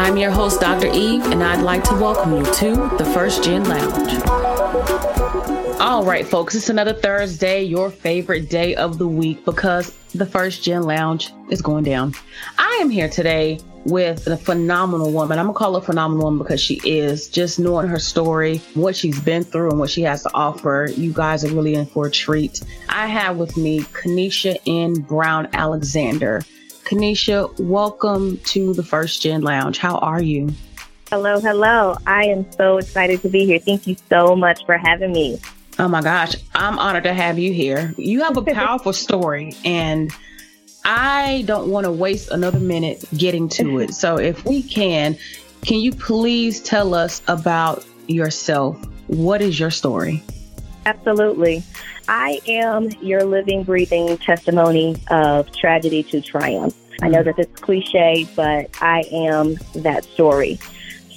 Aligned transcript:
I'm 0.00 0.16
your 0.16 0.30
host, 0.30 0.62
Dr. 0.62 0.86
Eve, 0.86 1.26
and 1.26 1.44
I'd 1.44 1.60
like 1.60 1.84
to 1.84 1.94
welcome 1.94 2.34
you 2.34 2.42
to 2.54 2.96
the 2.96 3.04
First 3.12 3.44
Gen 3.44 3.64
Lounge. 3.64 4.22
All 5.78 6.04
right, 6.04 6.26
folks, 6.26 6.54
it's 6.54 6.70
another 6.70 6.94
Thursday, 6.94 7.62
your 7.64 7.90
favorite 7.90 8.48
day 8.48 8.74
of 8.76 8.96
the 8.96 9.06
week, 9.06 9.44
because 9.44 9.94
the 10.14 10.24
First 10.24 10.64
Gen 10.64 10.84
Lounge 10.84 11.34
is 11.50 11.60
going 11.60 11.84
down. 11.84 12.14
I 12.56 12.78
am 12.80 12.88
here 12.88 13.10
today 13.10 13.60
with 13.84 14.26
a 14.26 14.38
phenomenal 14.38 15.12
woman. 15.12 15.38
I'm 15.38 15.44
gonna 15.44 15.58
call 15.58 15.78
her 15.78 15.84
phenomenal 15.84 16.24
woman 16.24 16.38
because 16.38 16.62
she 16.62 16.80
is. 16.82 17.28
Just 17.28 17.58
knowing 17.58 17.86
her 17.86 17.98
story, 17.98 18.62
what 18.72 18.96
she's 18.96 19.20
been 19.20 19.44
through, 19.44 19.68
and 19.68 19.78
what 19.78 19.90
she 19.90 20.00
has 20.02 20.22
to 20.22 20.30
offer, 20.32 20.88
you 20.96 21.12
guys 21.12 21.44
are 21.44 21.54
really 21.54 21.74
in 21.74 21.84
for 21.84 22.06
a 22.06 22.10
treat. 22.10 22.62
I 22.88 23.06
have 23.06 23.36
with 23.36 23.58
me 23.58 23.80
Kenisha 23.80 24.56
N. 24.66 24.94
Brown 24.94 25.50
Alexander. 25.52 26.40
Kenisha, 26.90 27.56
welcome 27.60 28.36
to 28.38 28.74
the 28.74 28.82
First 28.82 29.22
Gen 29.22 29.42
Lounge. 29.42 29.78
How 29.78 29.98
are 29.98 30.20
you? 30.20 30.52
Hello, 31.08 31.38
hello. 31.38 31.96
I 32.04 32.24
am 32.24 32.50
so 32.50 32.78
excited 32.78 33.22
to 33.22 33.28
be 33.28 33.46
here. 33.46 33.60
Thank 33.60 33.86
you 33.86 33.94
so 34.08 34.34
much 34.34 34.66
for 34.66 34.76
having 34.76 35.12
me. 35.12 35.38
Oh 35.78 35.86
my 35.86 36.02
gosh, 36.02 36.34
I'm 36.52 36.80
honored 36.80 37.04
to 37.04 37.14
have 37.14 37.38
you 37.38 37.52
here. 37.52 37.94
You 37.96 38.24
have 38.24 38.36
a 38.36 38.42
powerful 38.42 38.92
story, 39.06 39.54
and 39.64 40.10
I 40.84 41.44
don't 41.46 41.70
want 41.70 41.84
to 41.84 41.92
waste 41.92 42.32
another 42.32 42.58
minute 42.58 43.04
getting 43.16 43.48
to 43.50 43.78
it. 43.78 43.94
So, 43.94 44.18
if 44.18 44.44
we 44.44 44.60
can, 44.60 45.16
can 45.62 45.78
you 45.78 45.92
please 45.92 46.60
tell 46.60 46.94
us 46.94 47.22
about 47.28 47.86
yourself? 48.08 48.76
What 49.06 49.42
is 49.42 49.60
your 49.60 49.70
story? 49.70 50.24
Absolutely. 50.86 51.62
I 52.10 52.40
am 52.48 52.90
your 53.00 53.22
living, 53.22 53.62
breathing 53.62 54.18
testimony 54.18 54.96
of 55.10 55.52
tragedy 55.52 56.02
to 56.02 56.20
triumph. 56.20 56.74
I 57.02 57.08
know 57.08 57.22
that 57.22 57.38
it's 57.38 57.60
cliche, 57.60 58.28
but 58.34 58.68
I 58.82 59.04
am 59.12 59.54
that 59.76 60.02
story. 60.02 60.58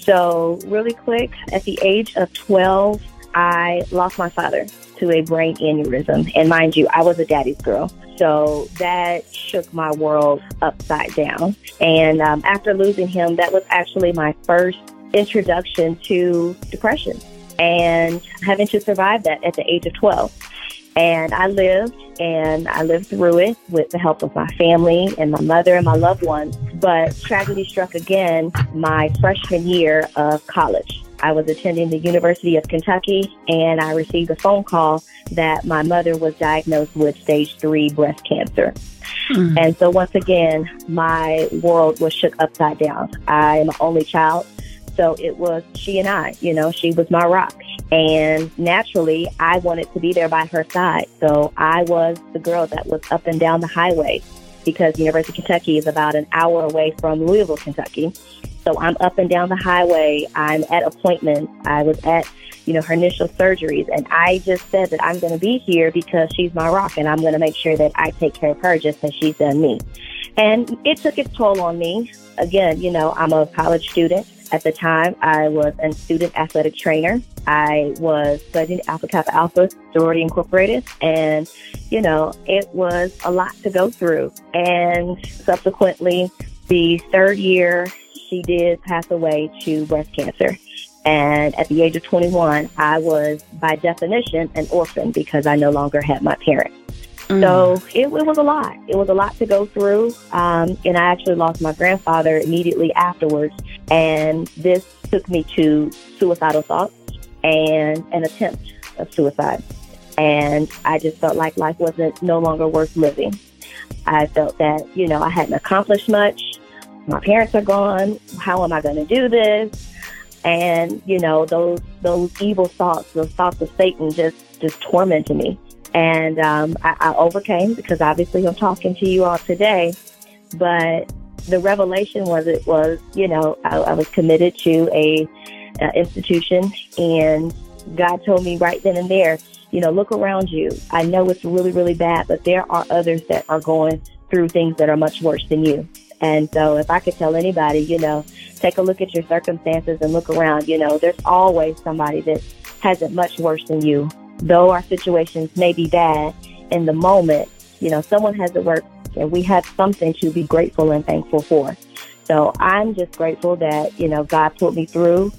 So, 0.01 0.59
really 0.67 0.93
quick, 0.93 1.31
at 1.51 1.63
the 1.63 1.79
age 1.81 2.15
of 2.15 2.31
12, 2.33 3.01
I 3.33 3.81
lost 3.89 4.19
my 4.19 4.29
father 4.29 4.67
to 4.97 5.09
a 5.09 5.21
brain 5.21 5.55
aneurysm. 5.55 6.31
And 6.35 6.47
mind 6.47 6.77
you, 6.77 6.87
I 6.93 7.01
was 7.01 7.17
a 7.17 7.25
daddy's 7.25 7.59
girl. 7.59 7.91
So 8.17 8.69
that 8.77 9.25
shook 9.33 9.73
my 9.73 9.91
world 9.93 10.43
upside 10.61 11.15
down. 11.15 11.55
And 11.81 12.21
um, 12.21 12.43
after 12.45 12.75
losing 12.75 13.07
him, 13.07 13.37
that 13.37 13.51
was 13.51 13.63
actually 13.69 14.11
my 14.11 14.35
first 14.43 14.77
introduction 15.11 15.95
to 16.03 16.55
depression 16.69 17.19
and 17.57 18.21
having 18.43 18.67
to 18.67 18.79
survive 18.79 19.23
that 19.23 19.43
at 19.43 19.55
the 19.55 19.63
age 19.67 19.87
of 19.87 19.93
12. 19.93 20.31
And 20.95 21.33
I 21.33 21.47
lived 21.47 21.95
and 22.19 22.67
I 22.67 22.83
lived 22.83 23.07
through 23.07 23.39
it 23.39 23.57
with 23.69 23.89
the 23.89 23.97
help 23.97 24.21
of 24.21 24.33
my 24.35 24.47
family 24.55 25.13
and 25.17 25.31
my 25.31 25.41
mother 25.41 25.75
and 25.75 25.85
my 25.85 25.95
loved 25.95 26.23
ones. 26.23 26.55
But 26.75 27.19
tragedy 27.21 27.65
struck 27.65 27.95
again 27.95 28.51
my 28.73 29.11
freshman 29.19 29.67
year 29.67 30.07
of 30.15 30.45
college. 30.47 31.03
I 31.21 31.31
was 31.31 31.47
attending 31.47 31.89
the 31.89 31.97
University 31.97 32.57
of 32.57 32.67
Kentucky 32.67 33.33
and 33.47 33.79
I 33.79 33.93
received 33.93 34.29
a 34.29 34.35
phone 34.35 34.63
call 34.63 35.03
that 35.31 35.65
my 35.65 35.81
mother 35.81 36.17
was 36.17 36.35
diagnosed 36.35 36.95
with 36.95 37.17
stage 37.17 37.55
three 37.55 37.89
breast 37.89 38.23
cancer. 38.25 38.73
Mm. 39.29 39.57
And 39.57 39.77
so 39.77 39.89
once 39.89 40.13
again, 40.15 40.69
my 40.87 41.47
world 41.61 42.01
was 42.01 42.13
shook 42.13 42.35
upside 42.39 42.77
down. 42.77 43.09
I'm 43.27 43.69
an 43.69 43.75
only 43.79 44.03
child. 44.03 44.45
So 44.97 45.15
it 45.17 45.37
was 45.37 45.63
she 45.75 45.97
and 45.99 46.07
I, 46.07 46.35
you 46.41 46.53
know, 46.53 46.71
she 46.71 46.91
was 46.91 47.09
my 47.09 47.25
rock. 47.25 47.62
And 47.93 48.49
naturally, 48.57 49.27
I 49.39 49.59
wanted 49.59 49.93
to 49.93 49.99
be 49.99 50.13
there 50.13 50.27
by 50.27 50.47
her 50.47 50.65
side. 50.71 51.05
So 51.19 51.53
I 51.55 51.83
was 51.83 52.17
the 52.33 52.39
girl 52.39 52.65
that 52.65 52.87
was 52.87 53.01
up 53.11 53.27
and 53.27 53.39
down 53.39 53.61
the 53.61 53.67
highway 53.67 54.23
because 54.65 54.97
University 54.97 55.31
of 55.31 55.45
Kentucky 55.45 55.77
is 55.77 55.85
about 55.85 56.15
an 56.15 56.25
hour 56.31 56.63
away 56.63 56.95
from 56.99 57.23
Louisville, 57.23 57.55
Kentucky. 57.55 58.11
So 58.63 58.79
I'm 58.79 58.97
up 58.99 59.19
and 59.19 59.29
down 59.29 59.49
the 59.49 59.55
highway. 59.55 60.25
I'm 60.33 60.63
at 60.71 60.81
appointments. 60.81 61.51
I 61.67 61.83
was 61.83 62.03
at, 62.03 62.27
you 62.65 62.73
know, 62.73 62.81
her 62.81 62.95
initial 62.95 63.27
surgeries. 63.27 63.87
And 63.95 64.07
I 64.09 64.39
just 64.39 64.67
said 64.71 64.89
that 64.89 65.03
I'm 65.03 65.19
going 65.19 65.33
to 65.33 65.39
be 65.39 65.59
here 65.59 65.91
because 65.91 66.31
she's 66.35 66.51
my 66.55 66.69
rock 66.69 66.97
and 66.97 67.07
I'm 67.07 67.19
going 67.19 67.33
to 67.33 67.39
make 67.39 67.55
sure 67.55 67.77
that 67.77 67.91
I 67.93 68.09
take 68.09 68.33
care 68.33 68.51
of 68.51 68.61
her 68.61 68.79
just 68.79 69.03
as 69.03 69.13
she's 69.13 69.37
done 69.37 69.61
me. 69.61 69.79
And 70.35 70.79
it 70.83 70.97
took 70.97 71.19
its 71.19 71.31
toll 71.35 71.61
on 71.61 71.77
me. 71.77 72.11
Again, 72.39 72.81
you 72.81 72.89
know, 72.89 73.13
I'm 73.15 73.33
a 73.33 73.45
college 73.45 73.91
student. 73.91 74.25
At 74.53 74.61
the 74.61 74.71
time, 74.71 75.15
I 75.19 75.47
was 75.47 75.73
a 75.81 75.91
student 75.93 76.37
athletic 76.37 76.75
trainer. 76.75 77.19
I 77.47 77.95
was 77.97 78.39
studying 78.49 78.81
Alpha 78.87 79.07
Kappa 79.07 79.33
Alpha 79.33 79.67
Sorority 79.91 80.21
Incorporated, 80.21 80.83
and 81.01 81.51
you 81.89 82.01
know, 82.01 82.33
it 82.45 82.69
was 82.69 83.17
a 83.25 83.31
lot 83.31 83.55
to 83.63 83.71
go 83.71 83.89
through. 83.89 84.31
And 84.53 85.17
subsequently, 85.25 86.29
the 86.67 86.99
third 87.11 87.39
year, 87.39 87.87
she 88.29 88.43
did 88.43 88.79
pass 88.83 89.09
away 89.09 89.51
to 89.61 89.87
breast 89.87 90.13
cancer. 90.13 90.55
And 91.03 91.55
at 91.55 91.67
the 91.69 91.81
age 91.81 91.95
of 91.95 92.03
21, 92.03 92.69
I 92.77 92.99
was, 92.99 93.41
by 93.59 93.75
definition, 93.77 94.51
an 94.53 94.67
orphan 94.69 95.11
because 95.11 95.47
I 95.47 95.55
no 95.55 95.71
longer 95.71 95.99
had 95.99 96.21
my 96.21 96.35
parents. 96.35 96.82
Mm. 97.29 97.41
So 97.41 97.73
it, 97.93 98.05
it, 98.05 98.25
was 98.25 98.37
a 98.37 98.43
lot. 98.43 98.75
It 98.87 98.95
was 98.95 99.09
a 99.09 99.13
lot 99.13 99.35
to 99.37 99.45
go 99.45 99.65
through. 99.65 100.13
Um, 100.31 100.77
and 100.85 100.97
I 100.97 101.03
actually 101.03 101.35
lost 101.35 101.61
my 101.61 101.73
grandfather 101.73 102.37
immediately 102.39 102.93
afterwards. 102.93 103.55
And 103.89 104.47
this 104.57 104.85
took 105.09 105.27
me 105.29 105.43
to 105.55 105.91
suicidal 106.17 106.61
thoughts 106.61 106.93
and 107.43 108.03
an 108.11 108.23
attempt 108.23 108.73
of 108.97 109.13
suicide. 109.13 109.63
And 110.17 110.69
I 110.85 110.99
just 110.99 111.17
felt 111.17 111.35
like 111.35 111.57
life 111.57 111.79
wasn't 111.79 112.21
no 112.21 112.39
longer 112.39 112.67
worth 112.67 112.95
living. 112.95 113.39
I 114.05 114.27
felt 114.27 114.57
that, 114.57 114.85
you 114.95 115.07
know, 115.07 115.21
I 115.21 115.29
hadn't 115.29 115.53
accomplished 115.53 116.09
much. 116.09 116.59
My 117.07 117.19
parents 117.19 117.55
are 117.55 117.61
gone. 117.61 118.19
How 118.39 118.63
am 118.63 118.71
I 118.71 118.81
going 118.81 118.95
to 118.95 119.05
do 119.05 119.27
this? 119.27 119.91
And, 120.45 121.01
you 121.05 121.19
know, 121.19 121.45
those, 121.45 121.79
those 122.01 122.41
evil 122.41 122.65
thoughts, 122.65 123.11
those 123.13 123.31
thoughts 123.31 123.61
of 123.61 123.71
Satan 123.77 124.11
just, 124.11 124.59
just 124.59 124.79
tormented 124.81 125.37
me. 125.37 125.57
And 125.93 126.39
um, 126.39 126.75
I, 126.83 126.95
I 126.99 127.13
overcame 127.15 127.73
because 127.73 128.01
obviously 128.01 128.45
I'm 128.47 128.55
talking 128.55 128.95
to 128.95 129.07
you 129.07 129.23
all 129.25 129.37
today. 129.37 129.93
But 130.55 131.11
the 131.47 131.59
revelation 131.59 132.25
was 132.25 132.47
it 132.47 132.65
was, 132.65 132.99
you 133.15 133.27
know, 133.27 133.57
I, 133.63 133.77
I 133.77 133.93
was 133.93 134.07
committed 134.09 134.57
to 134.59 134.89
a, 134.93 135.27
a 135.81 135.91
institution, 135.95 136.71
and 136.97 137.53
God 137.95 138.23
told 138.25 138.43
me 138.43 138.57
right 138.57 138.81
then 138.81 138.97
and 138.97 139.09
there, 139.09 139.37
you 139.71 139.81
know, 139.81 139.91
look 139.91 140.11
around 140.11 140.49
you. 140.49 140.71
I 140.91 141.03
know 141.03 141.29
it's 141.29 141.43
really, 141.43 141.71
really 141.71 141.95
bad, 141.95 142.27
but 142.27 142.43
there 142.43 142.69
are 142.71 142.85
others 142.89 143.23
that 143.27 143.45
are 143.49 143.59
going 143.59 144.01
through 144.29 144.49
things 144.49 144.77
that 144.77 144.89
are 144.89 144.97
much 144.97 145.21
worse 145.21 145.45
than 145.47 145.65
you. 145.65 145.87
And 146.21 146.49
so 146.53 146.77
if 146.77 146.89
I 146.89 146.99
could 146.99 147.15
tell 147.15 147.35
anybody, 147.35 147.79
you 147.79 147.99
know, 147.99 148.23
take 148.55 148.77
a 148.77 148.81
look 148.81 149.01
at 149.01 149.13
your 149.13 149.23
circumstances 149.23 149.99
and 150.01 150.13
look 150.13 150.29
around, 150.29 150.67
you 150.67 150.77
know, 150.77 150.97
there's 150.97 151.19
always 151.25 151.81
somebody 151.83 152.21
that 152.21 152.41
has 152.81 153.01
it 153.01 153.11
much 153.11 153.39
worse 153.39 153.63
than 153.67 153.85
you 153.85 154.09
though 154.47 154.69
our 154.69 154.83
situations 154.83 155.55
may 155.55 155.73
be 155.73 155.87
bad 155.87 156.33
in 156.71 156.85
the 156.85 156.93
moment, 156.93 157.49
you 157.79 157.89
know, 157.89 158.01
someone 158.01 158.35
has 158.35 158.51
to 158.51 158.61
work 158.61 158.83
and 159.15 159.31
we 159.31 159.41
have 159.43 159.65
something 159.77 160.13
to 160.13 160.31
be 160.31 160.43
grateful 160.43 160.91
and 160.91 161.05
thankful 161.05 161.41
for. 161.41 161.77
So 162.25 162.53
I'm 162.59 162.95
just 162.95 163.17
grateful 163.17 163.55
that, 163.57 163.97
you 163.99 164.07
know, 164.07 164.23
God 164.23 164.49
put 164.57 164.73
me 164.73 164.85
through 164.85 165.31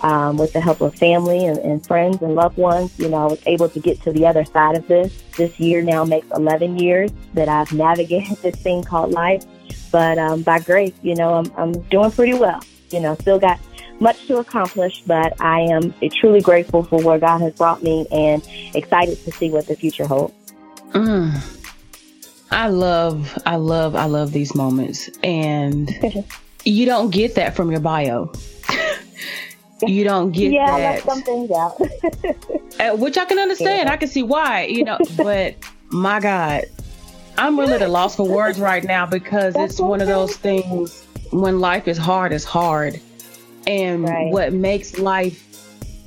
um, 0.00 0.36
with 0.36 0.52
the 0.52 0.60
help 0.60 0.80
of 0.80 0.94
family 0.94 1.46
and, 1.46 1.58
and 1.58 1.86
friends 1.86 2.22
and 2.22 2.34
loved 2.34 2.56
ones. 2.56 2.98
You 2.98 3.08
know, 3.08 3.18
I 3.18 3.26
was 3.26 3.40
able 3.46 3.68
to 3.68 3.80
get 3.80 4.00
to 4.02 4.12
the 4.12 4.26
other 4.26 4.44
side 4.44 4.76
of 4.76 4.86
this. 4.88 5.22
This 5.36 5.58
year 5.60 5.82
now 5.82 6.04
makes 6.04 6.26
11 6.34 6.78
years 6.78 7.10
that 7.34 7.48
I've 7.48 7.72
navigated 7.86 8.38
this 8.38 8.56
thing 8.56 8.82
called 8.82 9.12
life. 9.12 9.44
But 9.92 10.18
um, 10.18 10.42
by 10.42 10.60
grace, 10.60 10.94
you 11.02 11.14
know, 11.14 11.34
I'm, 11.34 11.52
I'm 11.56 11.72
doing 11.88 12.10
pretty 12.10 12.34
well. 12.34 12.60
You 12.90 13.00
know, 13.00 13.14
still 13.16 13.38
got 13.38 13.60
much 14.00 14.26
to 14.26 14.38
accomplish, 14.38 15.02
but 15.06 15.40
I 15.40 15.60
am 15.60 15.94
truly 16.20 16.40
grateful 16.40 16.82
for 16.82 17.02
where 17.02 17.18
God 17.18 17.40
has 17.40 17.54
brought 17.54 17.82
me 17.82 18.06
and 18.10 18.46
excited 18.74 19.22
to 19.24 19.32
see 19.32 19.50
what 19.50 19.66
the 19.66 19.76
future 19.76 20.06
holds. 20.06 20.34
Mm. 20.92 21.58
I 22.50 22.68
love, 22.68 23.38
I 23.46 23.56
love, 23.56 23.94
I 23.94 24.06
love 24.06 24.32
these 24.32 24.54
moments. 24.54 25.08
And 25.22 25.90
you 26.64 26.86
don't 26.86 27.10
get 27.10 27.36
that 27.36 27.54
from 27.54 27.70
your 27.70 27.80
bio. 27.80 28.32
you 29.86 30.04
don't 30.04 30.32
get 30.32 30.52
yeah, 30.52 30.66
that. 30.66 30.78
left 30.78 31.06
some 31.06 31.22
things 31.22 31.50
out. 31.50 31.80
Uh, 32.78 32.96
which 32.96 33.18
I 33.18 33.26
can 33.26 33.38
understand. 33.38 33.88
Yeah. 33.88 33.92
I 33.92 33.98
can 33.98 34.08
see 34.08 34.22
why, 34.22 34.64
you 34.64 34.84
know, 34.84 34.96
but 35.18 35.54
my 35.90 36.18
God, 36.18 36.64
I'm 37.36 37.60
really 37.60 37.74
at 37.74 37.82
a 37.82 37.88
loss 37.88 38.16
for 38.16 38.26
words 38.26 38.58
right 38.58 38.82
now 38.82 39.04
because 39.04 39.52
That's 39.52 39.72
it's 39.72 39.80
one 39.80 40.00
of 40.00 40.06
those 40.06 40.34
things 40.34 41.06
when 41.30 41.60
life 41.60 41.88
is 41.88 41.98
hard, 41.98 42.32
it's 42.32 42.44
hard. 42.44 42.98
And 43.66 44.04
Right. 44.04 44.32
what 44.32 44.52
makes 44.52 44.98
life 44.98 45.46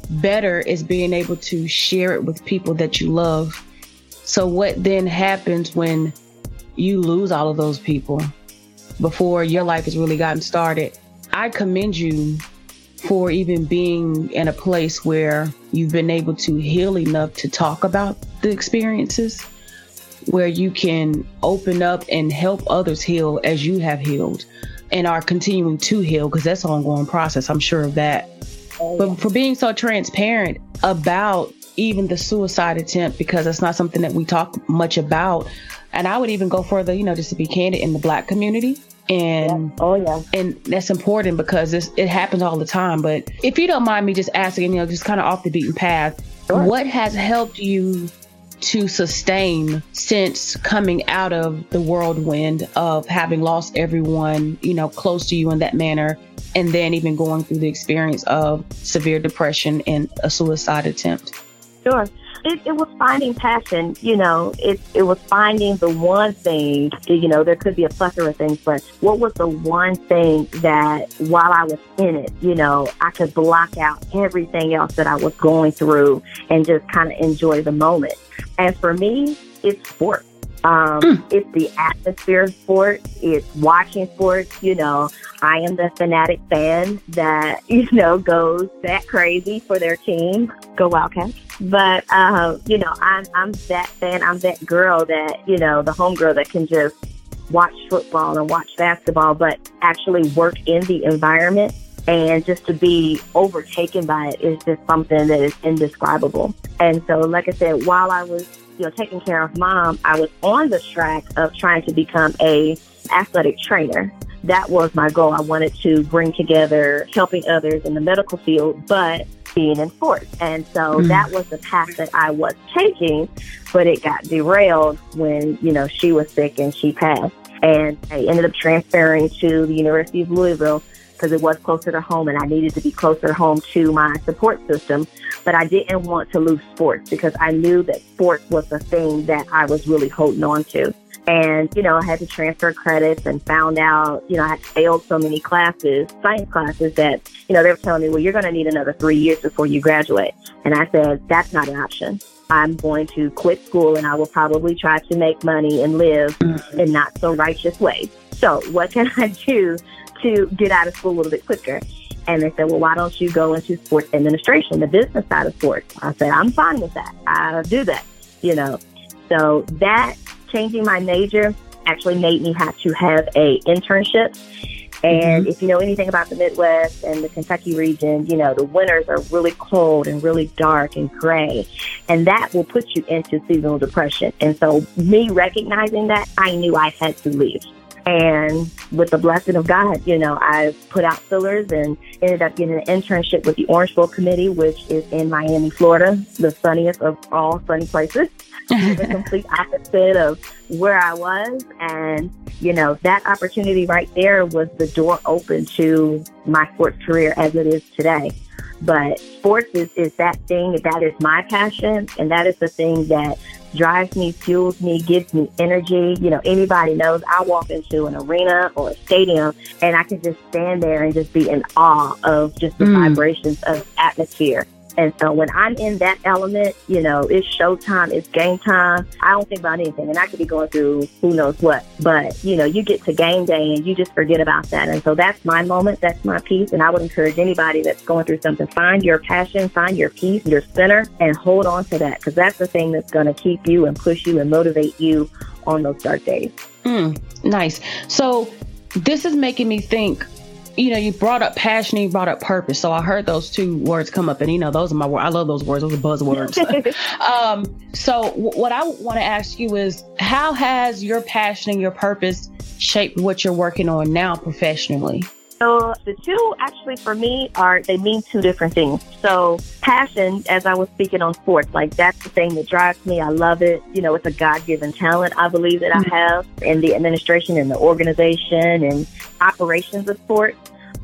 better 0.10 0.60
is 0.60 0.84
being 0.84 1.14
able 1.14 1.36
to 1.38 1.68
share 1.68 2.14
it 2.14 2.24
with 2.24 2.44
people 2.46 2.74
that 2.76 3.00
you 3.00 3.10
love. 3.10 3.64
So, 4.24 4.48
what 4.48 4.82
then 4.84 5.08
happens 5.08 5.76
when 5.76 6.14
you 6.76 7.02
lose 7.02 7.32
all 7.32 7.50
of 7.50 7.58
those 7.58 7.80
people 7.80 8.22
before 9.02 9.44
your 9.44 9.64
life 9.64 9.86
has 9.86 9.98
really 9.98 10.18
gotten 10.18 10.42
started? 10.42 10.98
I 11.32 11.50
commend 11.50 11.98
you 11.98 12.38
for 12.98 13.32
even 13.32 13.66
being 13.66 14.32
in 14.32 14.48
a 14.48 14.54
place 14.54 15.04
where 15.04 15.52
you've 15.72 15.92
been 15.92 16.10
able 16.10 16.36
to 16.36 16.56
heal 16.56 16.98
enough 16.98 17.34
to 17.34 17.50
talk 17.50 17.84
about 17.84 18.18
the 18.42 18.50
experiences, 18.50 19.42
where 20.28 20.48
you 20.48 20.72
can 20.72 21.28
open 21.42 21.82
up 21.82 22.04
and 22.10 22.32
help 22.32 22.64
others 22.68 23.02
heal 23.02 23.42
as 23.44 23.66
you 23.66 23.80
have 23.80 24.00
healed 24.00 24.46
and 24.94 25.08
are 25.08 25.22
continuing 25.22 25.78
to 25.80 26.00
heal 26.00 26.30
because 26.30 26.44
that's 26.44 26.64
an 26.64 26.70
ongoing 26.70 27.06
process. 27.06 27.50
I'm 27.50 27.60
sure 27.60 27.82
of 27.82 27.96
that. 27.96 28.30
Oh, 28.80 28.98
but 28.98 29.16
for 29.16 29.30
being 29.30 29.56
so 29.56 29.74
transparent 29.74 30.60
about 30.84 31.52
even 31.76 32.08
the 32.08 32.18
suicide 32.18 32.78
attempt, 32.78 33.18
because 33.18 33.46
that's 33.46 33.62
not 33.62 33.76
something 33.76 34.04
that 34.04 34.14
we 34.14 34.24
talk 34.24 34.58
much 34.70 34.98
about. 34.98 35.50
And 35.92 36.08
I 36.08 36.18
would 36.18 36.30
even 36.30 36.48
go 36.48 36.62
further, 36.64 36.94
you 36.94 37.04
know, 37.04 37.16
just 37.16 37.30
to 37.30 37.36
be 37.36 37.48
candid 37.48 37.82
in 37.82 37.94
the 37.94 38.00
black 38.00 38.28
community. 38.28 38.78
And 39.10 39.74
oh 39.82 39.96
yeah. 39.96 40.22
and 40.34 40.56
that's 40.64 40.90
important 40.90 41.36
because 41.36 41.74
it's, 41.74 41.90
it 41.98 42.08
happens 42.08 42.42
all 42.42 42.58
the 42.58 42.66
time. 42.66 43.02
But 43.02 43.30
if 43.44 43.60
you 43.60 43.68
don't 43.68 43.84
mind 43.84 44.06
me 44.06 44.14
just 44.14 44.30
asking, 44.34 44.74
you 44.74 44.80
know, 44.80 44.86
just 44.86 45.04
kind 45.04 45.20
of 45.20 45.26
off 45.26 45.44
the 45.44 45.50
beaten 45.50 45.74
path, 45.74 46.24
what 46.50 46.88
has 46.88 47.14
helped 47.14 47.58
you 47.58 48.10
to 48.64 48.88
sustain 48.88 49.84
since 49.92 50.56
coming 50.58 51.08
out 51.08 51.34
of 51.34 51.70
the 51.70 51.82
whirlwind 51.82 52.68
of 52.76 53.06
having 53.06 53.42
lost 53.42 53.78
everyone, 53.78 54.58
you 54.62 54.74
know, 54.74 54.90
close 54.90 55.28
to 55.28 55.36
you 55.36 55.52
in 55.52 55.60
that 55.60 55.74
manner, 55.74 56.18
and 56.56 56.70
then 56.70 56.94
even 56.94 57.16
going 57.16 57.44
through 57.44 57.58
the 57.58 57.68
experience 57.68 58.24
of 58.24 58.66
severe 58.72 59.20
depression 59.20 59.82
and 59.86 60.10
a 60.24 60.30
suicide 60.30 60.86
attempt? 60.86 61.34
Sure. 61.84 62.08
It, 62.46 62.60
it 62.66 62.74
was 62.74 62.90
finding 63.00 63.34
passion, 63.34 63.96
you 64.02 64.18
know, 64.18 64.54
it, 64.60 64.82
it 64.94 65.04
was 65.04 65.18
finding 65.20 65.78
the 65.78 65.90
one 65.90 66.34
thing, 66.34 66.92
you 67.08 67.30
know, 67.30 67.42
there 67.44 67.56
could 67.56 67.76
be 67.76 67.86
a 67.86 67.90
plethora 67.90 68.30
of 68.30 68.36
things, 68.36 68.58
but 68.60 68.82
what 69.00 69.20
was 69.20 69.34
the 69.36 69.48
one 69.48 69.96
thing 69.96 70.50
that 70.56 71.14
while 71.20 71.54
I 71.54 71.64
was 71.64 71.80
in 71.98 72.18
it, 72.18 72.34
you 72.42 72.54
know, 72.54 72.90
I 73.00 73.12
could 73.12 73.34
block 73.34 73.78
out 73.78 74.06
everything 74.14 74.74
else 74.74 74.96
that 74.96 75.08
I 75.08 75.16
was 75.16 75.34
going 75.36 75.72
through 75.72 76.22
and 76.50 76.66
just 76.66 76.86
kind 76.90 77.14
of 77.14 77.20
enjoy 77.20 77.62
the 77.62 77.72
moment. 77.72 78.16
And 78.58 78.76
for 78.76 78.94
me, 78.94 79.38
it's 79.64 79.90
sports. 79.90 80.26
Um, 80.64 81.26
It's 81.30 81.52
the 81.54 81.70
atmosphere 81.78 82.44
of 82.44 82.54
sports. 82.54 83.18
It's 83.22 83.54
watching 83.56 84.08
sports. 84.08 84.64
You 84.64 84.76
know, 84.76 85.10
I 85.42 85.58
am 85.60 85.76
the 85.76 85.92
fanatic 85.98 86.40
fan 86.50 87.02
that, 87.10 87.62
you 87.70 87.88
know, 87.92 88.18
goes 88.18 88.70
that 88.84 89.08
crazy 89.08 89.60
for 89.60 89.78
their 89.80 89.98
team. 89.98 90.52
Go 90.76 90.88
Wildcats. 90.88 91.38
But, 91.60 92.06
uh, 92.10 92.58
you 92.66 92.78
know, 92.78 92.94
I'm, 93.02 93.26
I'm 93.36 93.52
that 93.68 93.88
fan. 93.88 94.24
I'm 94.24 94.40
that 94.40 94.66
girl 94.66 95.06
that, 95.06 95.48
you 95.48 95.58
know, 95.58 95.82
the 95.82 95.92
homegirl 95.92 96.36
that 96.36 96.50
can 96.50 96.66
just 96.66 96.96
watch 97.52 97.74
football 97.90 98.38
and 98.38 98.50
watch 98.50 98.76
basketball, 98.78 99.36
but 99.36 99.60
actually 99.82 100.30
work 100.30 100.56
in 100.66 100.82
the 100.86 101.04
environment. 101.04 101.74
And 102.06 102.46
just 102.46 102.66
to 102.66 102.74
be 102.74 103.22
overtaken 103.34 104.06
by 104.06 104.30
it 104.30 104.42
is 104.42 104.62
just 104.66 104.86
something 104.88 105.28
that 105.28 105.40
is 105.40 105.56
indescribable. 105.64 106.54
And 106.82 107.02
so, 107.08 107.20
like 107.22 107.48
I 107.48 107.52
said, 107.52 107.86
while 107.86 108.12
I 108.12 108.24
was, 108.24 108.46
you 108.78 108.86
know, 108.86 108.92
taking 108.92 109.22
care 109.22 109.42
of 109.44 109.58
mom, 109.58 110.00
I 110.04 110.20
was 110.20 110.30
on 110.42 110.70
the 110.70 110.80
track 110.80 111.24
of 111.38 111.56
trying 111.56 111.84
to 111.84 111.94
become 111.94 112.34
a 112.42 112.78
athletic 113.12 113.60
trainer. 113.60 114.12
That 114.44 114.70
was 114.70 114.94
my 114.94 115.10
goal. 115.10 115.34
I 115.34 115.42
wanted 115.42 115.74
to 115.76 116.04
bring 116.04 116.34
together 116.34 117.08
helping 117.14 117.48
others 117.48 117.86
in 117.86 117.94
the 117.94 118.02
medical 118.02 118.38
field, 118.38 118.86
but 118.88 119.26
being 119.56 119.78
in 119.78 119.90
sports. 119.90 120.26
And 120.40 120.66
so 120.74 121.00
Mhm. 121.00 121.08
that 121.10 121.32
was 121.32 121.46
the 121.48 121.60
path 121.60 121.96
that 121.98 122.10
I 122.14 122.32
was 122.32 122.54
taking, 122.76 123.30
but 123.72 123.88
it 123.88 124.02
got 124.02 124.24
derailed 124.24 124.98
when, 125.16 125.58
you 125.62 125.72
know, 125.72 125.88
she 125.88 126.12
was 126.12 126.30
sick 126.32 126.60
and 126.60 126.74
she 126.74 126.92
passed. 126.92 127.34
And 127.62 127.98
I 128.12 128.22
ended 128.22 128.46
up 128.46 128.54
transferring 128.54 129.30
to 129.40 129.66
the 129.66 129.74
University 129.74 130.22
of 130.22 130.32
Louisville 130.32 130.82
because 131.24 131.32
it 131.32 131.42
was 131.42 131.56
closer 131.60 131.90
to 131.90 132.02
home 132.02 132.28
and 132.28 132.38
I 132.38 132.46
needed 132.46 132.74
to 132.74 132.82
be 132.82 132.92
closer 132.92 133.32
home 133.32 133.62
to 133.72 133.94
my 133.94 134.14
support 134.26 134.60
system. 134.68 135.08
But 135.46 135.56
I 135.56 135.66
didn't 135.66 136.04
want 136.04 136.30
to 136.34 136.40
lose 136.42 136.60
sports 136.76 137.10
because 137.10 137.34
I 137.40 137.52
knew 137.52 137.82
that 137.84 138.02
sports 138.02 138.44
was 138.50 138.68
the 138.68 138.80
thing 138.80 139.26
that 139.28 139.48
I 139.50 139.66
was 139.66 139.88
really 139.88 140.10
holding 140.10 140.44
on 140.44 140.66
to. 140.66 140.94
And, 141.26 141.74
you 141.78 141.82
know, 141.82 141.96
I 141.96 142.04
had 142.04 142.20
to 142.20 142.26
transfer 142.26 142.74
credits 142.74 143.26
and 143.26 143.42
found 143.44 143.80
out, 143.80 144.26
you 144.28 144.36
know, 144.36 144.44
I 144.44 144.50
had 144.50 144.60
failed 144.60 145.06
so 145.06 145.18
many 145.18 145.40
classes, 145.40 146.10
science 146.22 146.52
classes 146.52 146.94
that, 146.96 147.22
you 147.48 147.54
know, 147.54 147.64
they 147.64 147.70
were 147.70 147.78
telling 147.78 148.02
me, 148.02 148.10
well, 148.10 148.20
you're 148.20 148.34
going 148.34 148.44
to 148.44 148.52
need 148.52 148.68
another 148.68 148.92
three 148.92 149.16
years 149.16 149.40
before 149.40 149.66
you 149.66 149.80
graduate. 149.80 150.34
And 150.66 150.76
I 150.76 150.90
said, 150.92 151.26
that's 151.30 151.54
not 151.54 151.70
an 151.70 151.78
option. 151.78 152.20
I'm 152.50 152.76
going 152.76 153.08
to 153.08 153.32
quit 153.32 153.66
school 153.66 153.96
and 153.96 154.06
I 154.06 154.16
will 154.16 154.28
probably 154.28 154.76
try 154.76 155.00
to 155.00 155.16
make 155.16 155.42
money 155.46 155.82
and 155.84 155.98
live 155.98 156.38
mm-hmm. 156.40 156.80
in 156.82 156.92
not 156.92 157.18
so 157.20 157.34
righteous 157.34 157.80
ways. 157.80 158.10
So 158.34 158.60
what 158.72 158.92
can 158.92 159.10
I 159.18 159.28
do 159.28 159.78
to 160.24 160.48
get 160.56 160.72
out 160.72 160.88
of 160.88 160.96
school 160.96 161.12
a 161.12 161.18
little 161.18 161.32
bit 161.32 161.46
quicker? 161.46 161.80
And 162.28 162.42
they 162.42 162.52
said, 162.52 162.70
well, 162.70 162.80
why 162.80 162.96
don't 162.96 163.20
you 163.20 163.32
go 163.32 163.54
into 163.54 163.78
sports 163.78 164.14
administration, 164.14 164.80
the 164.80 164.88
business 164.88 165.28
side 165.28 165.46
of 165.46 165.54
sports? 165.56 165.96
I 166.02 166.14
said, 166.14 166.32
I'm 166.32 166.52
fine 166.52 166.80
with 166.80 166.94
that. 166.94 167.14
I'll 167.28 167.64
do 167.64 167.84
that, 167.84 168.06
you 168.42 168.56
know. 168.56 168.80
So 169.30 169.62
that 169.74 170.16
changing 170.48 170.86
my 170.86 171.00
major 171.00 171.54
actually 171.86 172.18
made 172.18 172.42
me 172.42 172.54
have 172.54 172.78
to 172.80 172.94
have 172.94 173.28
a 173.36 173.60
internship. 173.62 174.38
And 175.04 175.44
mm-hmm. 175.44 175.50
if 175.50 175.62
you 175.62 175.68
know 175.68 175.80
anything 175.80 176.08
about 176.08 176.30
the 176.30 176.38
Midwest 176.38 177.04
and 177.04 177.22
the 177.22 177.28
Kentucky 177.28 177.76
region, 177.76 178.26
you 178.26 178.38
know, 178.38 178.54
the 178.54 178.64
winters 178.64 179.10
are 179.10 179.20
really 179.24 179.52
cold 179.52 180.08
and 180.08 180.24
really 180.24 180.48
dark 180.56 180.96
and 180.96 181.12
gray. 181.12 181.68
And 182.08 182.26
that 182.26 182.54
will 182.54 182.64
put 182.64 182.86
you 182.96 183.04
into 183.10 183.42
seasonal 183.48 183.80
depression. 183.80 184.32
And 184.40 184.58
so 184.58 184.86
me 184.96 185.30
recognizing 185.30 186.08
that, 186.08 186.30
I 186.38 186.56
knew 186.56 186.78
I 186.78 186.92
had 186.92 187.18
to 187.18 187.30
leave. 187.30 187.64
And 188.06 188.70
with 188.92 189.12
the 189.12 189.18
blessing 189.18 189.56
of 189.56 189.66
God, 189.66 190.06
you 190.06 190.18
know, 190.18 190.38
I 190.42 190.76
put 190.90 191.06
out 191.06 191.20
fillers 191.20 191.72
and 191.72 191.98
ended 192.22 192.42
up 192.42 192.56
getting 192.56 192.76
an 192.76 192.86
internship 192.86 193.46
with 193.46 193.56
the 193.56 193.66
Orange 193.68 193.96
Bowl 193.96 194.08
Committee, 194.08 194.50
which 194.50 194.90
is 194.90 195.10
in 195.12 195.30
Miami, 195.30 195.70
Florida, 195.70 196.18
the 196.38 196.52
sunniest 196.52 197.02
of 197.02 197.18
all 197.32 197.62
sunny 197.66 197.88
places. 197.88 198.28
the 198.70 199.08
complete 199.10 199.46
opposite 199.60 200.16
of 200.16 200.40
where 200.70 200.98
I 200.98 201.14
was. 201.14 201.66
And, 201.80 202.32
you 202.62 202.74
know, 202.74 202.98
that 203.04 203.26
opportunity 203.26 203.86
right 203.86 204.10
there 204.16 204.46
was 204.46 204.70
the 204.78 204.88
door 204.88 205.20
open 205.26 205.66
to 205.66 206.24
my 206.46 206.70
sports 206.74 207.04
career 207.06 207.34
as 207.36 207.56
it 207.56 207.68
is 207.68 207.84
today. 207.92 208.32
But 208.82 209.20
sports 209.20 209.70
is, 209.74 209.92
is 209.94 210.16
that 210.16 210.38
thing, 210.48 210.78
that 210.84 211.04
is 211.04 211.14
my 211.20 211.42
passion, 211.50 212.08
and 212.18 212.32
that 212.32 212.48
is 212.48 212.58
the 212.58 212.68
thing 212.68 213.08
that 213.08 213.38
drives 213.76 214.16
me, 214.16 214.32
fuels 214.32 214.80
me, 214.82 215.00
gives 215.02 215.34
me 215.34 215.50
energy. 215.60 216.16
You 216.20 216.30
know, 216.30 216.42
anybody 216.46 216.94
knows 216.94 217.24
I 217.28 217.44
walk 217.44 217.70
into 217.70 218.08
an 218.08 218.16
arena 218.16 218.72
or 218.76 218.92
a 218.92 218.96
stadium 218.96 219.54
and 219.82 219.96
I 219.96 220.04
can 220.04 220.22
just 220.22 220.40
stand 220.50 220.82
there 220.84 221.04
and 221.04 221.14
just 221.14 221.34
be 221.34 221.50
in 221.50 221.64
awe 221.76 222.16
of 222.24 222.56
just 222.56 222.78
the 222.78 222.86
Mm. 222.86 223.10
vibrations 223.10 223.62
of 223.64 223.86
atmosphere. 223.98 224.66
And 224.98 225.14
so 225.20 225.32
when 225.32 225.50
I'm 225.52 225.76
in 225.76 225.98
that 226.00 226.18
element, 226.24 226.76
you 226.88 227.02
know, 227.02 227.22
it's 227.22 227.48
showtime, 227.48 228.12
it's 228.12 228.28
game 228.28 228.58
time. 228.60 229.08
I 229.22 229.32
don't 229.32 229.48
think 229.48 229.60
about 229.60 229.80
anything. 229.80 230.10
And 230.10 230.18
I 230.18 230.28
could 230.28 230.40
be 230.40 230.46
going 230.46 230.70
through 230.70 231.08
who 231.22 231.34
knows 231.34 231.60
what. 231.62 231.86
But, 232.00 232.42
you 232.44 232.56
know, 232.56 232.66
you 232.66 232.84
get 232.84 233.04
to 233.06 233.14
game 233.14 233.46
day 233.46 233.74
and 233.76 233.86
you 233.86 233.96
just 233.96 234.14
forget 234.14 234.40
about 234.40 234.70
that. 234.70 234.90
And 234.90 235.02
so 235.04 235.16
that's 235.16 235.44
my 235.46 235.64
moment. 235.64 236.02
That's 236.02 236.24
my 236.24 236.40
peace. 236.40 236.74
And 236.74 236.84
I 236.84 236.90
would 236.90 237.02
encourage 237.02 237.40
anybody 237.40 237.82
that's 237.82 238.04
going 238.04 238.26
through 238.26 238.42
something, 238.42 238.68
find 238.68 239.04
your 239.04 239.20
passion, 239.20 239.70
find 239.70 239.98
your 239.98 240.10
peace, 240.10 240.46
your 240.46 240.62
center, 240.62 241.06
and 241.20 241.36
hold 241.36 241.66
on 241.66 241.86
to 241.86 242.00
that. 242.00 242.20
Because 242.20 242.36
that's 242.36 242.58
the 242.58 242.68
thing 242.68 242.92
that's 242.92 243.12
going 243.12 243.28
to 243.28 243.34
keep 243.34 243.68
you 243.68 243.86
and 243.86 243.98
push 243.98 244.26
you 244.26 244.40
and 244.40 244.50
motivate 244.50 245.00
you 245.00 245.30
on 245.66 245.84
those 245.84 246.02
dark 246.02 246.24
days. 246.26 246.52
Mm, 246.84 247.20
nice. 247.44 247.80
So 248.08 248.52
this 248.96 249.26
is 249.26 249.36
making 249.36 249.68
me 249.68 249.80
think. 249.80 250.26
You 250.76 250.92
know, 250.92 250.98
you 250.98 251.12
brought 251.12 251.44
up 251.44 251.56
passion, 251.56 252.00
you 252.00 252.10
brought 252.10 252.28
up 252.28 252.42
purpose. 252.42 252.80
So 252.80 252.92
I 252.92 253.02
heard 253.02 253.26
those 253.26 253.52
two 253.52 253.78
words 253.78 254.10
come 254.10 254.28
up, 254.28 254.42
and 254.42 254.52
you 254.52 254.58
know, 254.58 254.72
those 254.72 254.92
are 254.92 254.96
my 254.96 255.06
words. 255.06 255.26
I 255.26 255.30
love 255.30 255.48
those 255.48 255.64
words; 255.64 255.84
those 255.84 255.94
are 255.94 255.98
buzzwords. 255.98 257.20
um, 257.22 257.66
so 257.94 258.24
w- 258.30 258.52
what 258.52 258.72
I 258.72 258.84
want 258.84 259.18
to 259.18 259.24
ask 259.24 259.60
you 259.60 259.76
is, 259.76 260.04
how 260.20 260.54
has 260.54 261.04
your 261.04 261.22
passion 261.22 261.74
and 261.74 261.82
your 261.82 261.92
purpose 261.92 262.50
shaped 262.80 263.20
what 263.20 263.44
you're 263.44 263.54
working 263.54 263.88
on 263.88 264.12
now 264.12 264.36
professionally? 264.36 265.24
So 265.64 265.94
the 266.04 266.14
two 266.16 266.56
actually 266.60 266.98
for 266.98 267.16
me 267.16 267.50
are 267.56 267.82
they 267.82 267.96
mean 267.96 268.22
two 268.22 268.42
different 268.42 268.74
things. 268.74 269.02
So 269.22 269.60
passion, 269.80 270.44
as 270.50 270.66
I 270.66 270.74
was 270.74 270.90
speaking 270.90 271.22
on 271.22 271.34
sports, 271.36 271.74
like 271.74 271.96
that's 271.96 272.22
the 272.22 272.28
thing 272.30 272.56
that 272.56 272.68
drives 272.68 273.06
me. 273.06 273.22
I 273.22 273.30
love 273.30 273.62
it. 273.62 273.82
You 273.94 274.02
know, 274.02 274.14
it's 274.14 274.26
a 274.26 274.32
God 274.32 274.66
given 274.66 274.92
talent 274.92 275.34
I 275.38 275.48
believe 275.48 275.80
that 275.80 275.96
I 275.96 276.02
have 276.14 276.46
in 276.62 276.82
the 276.82 276.94
administration 276.96 277.56
and 277.56 277.72
the 277.72 277.78
organization 277.78 278.84
and 278.84 279.08
operations 279.40 280.10
of 280.10 280.18
sports. 280.18 280.58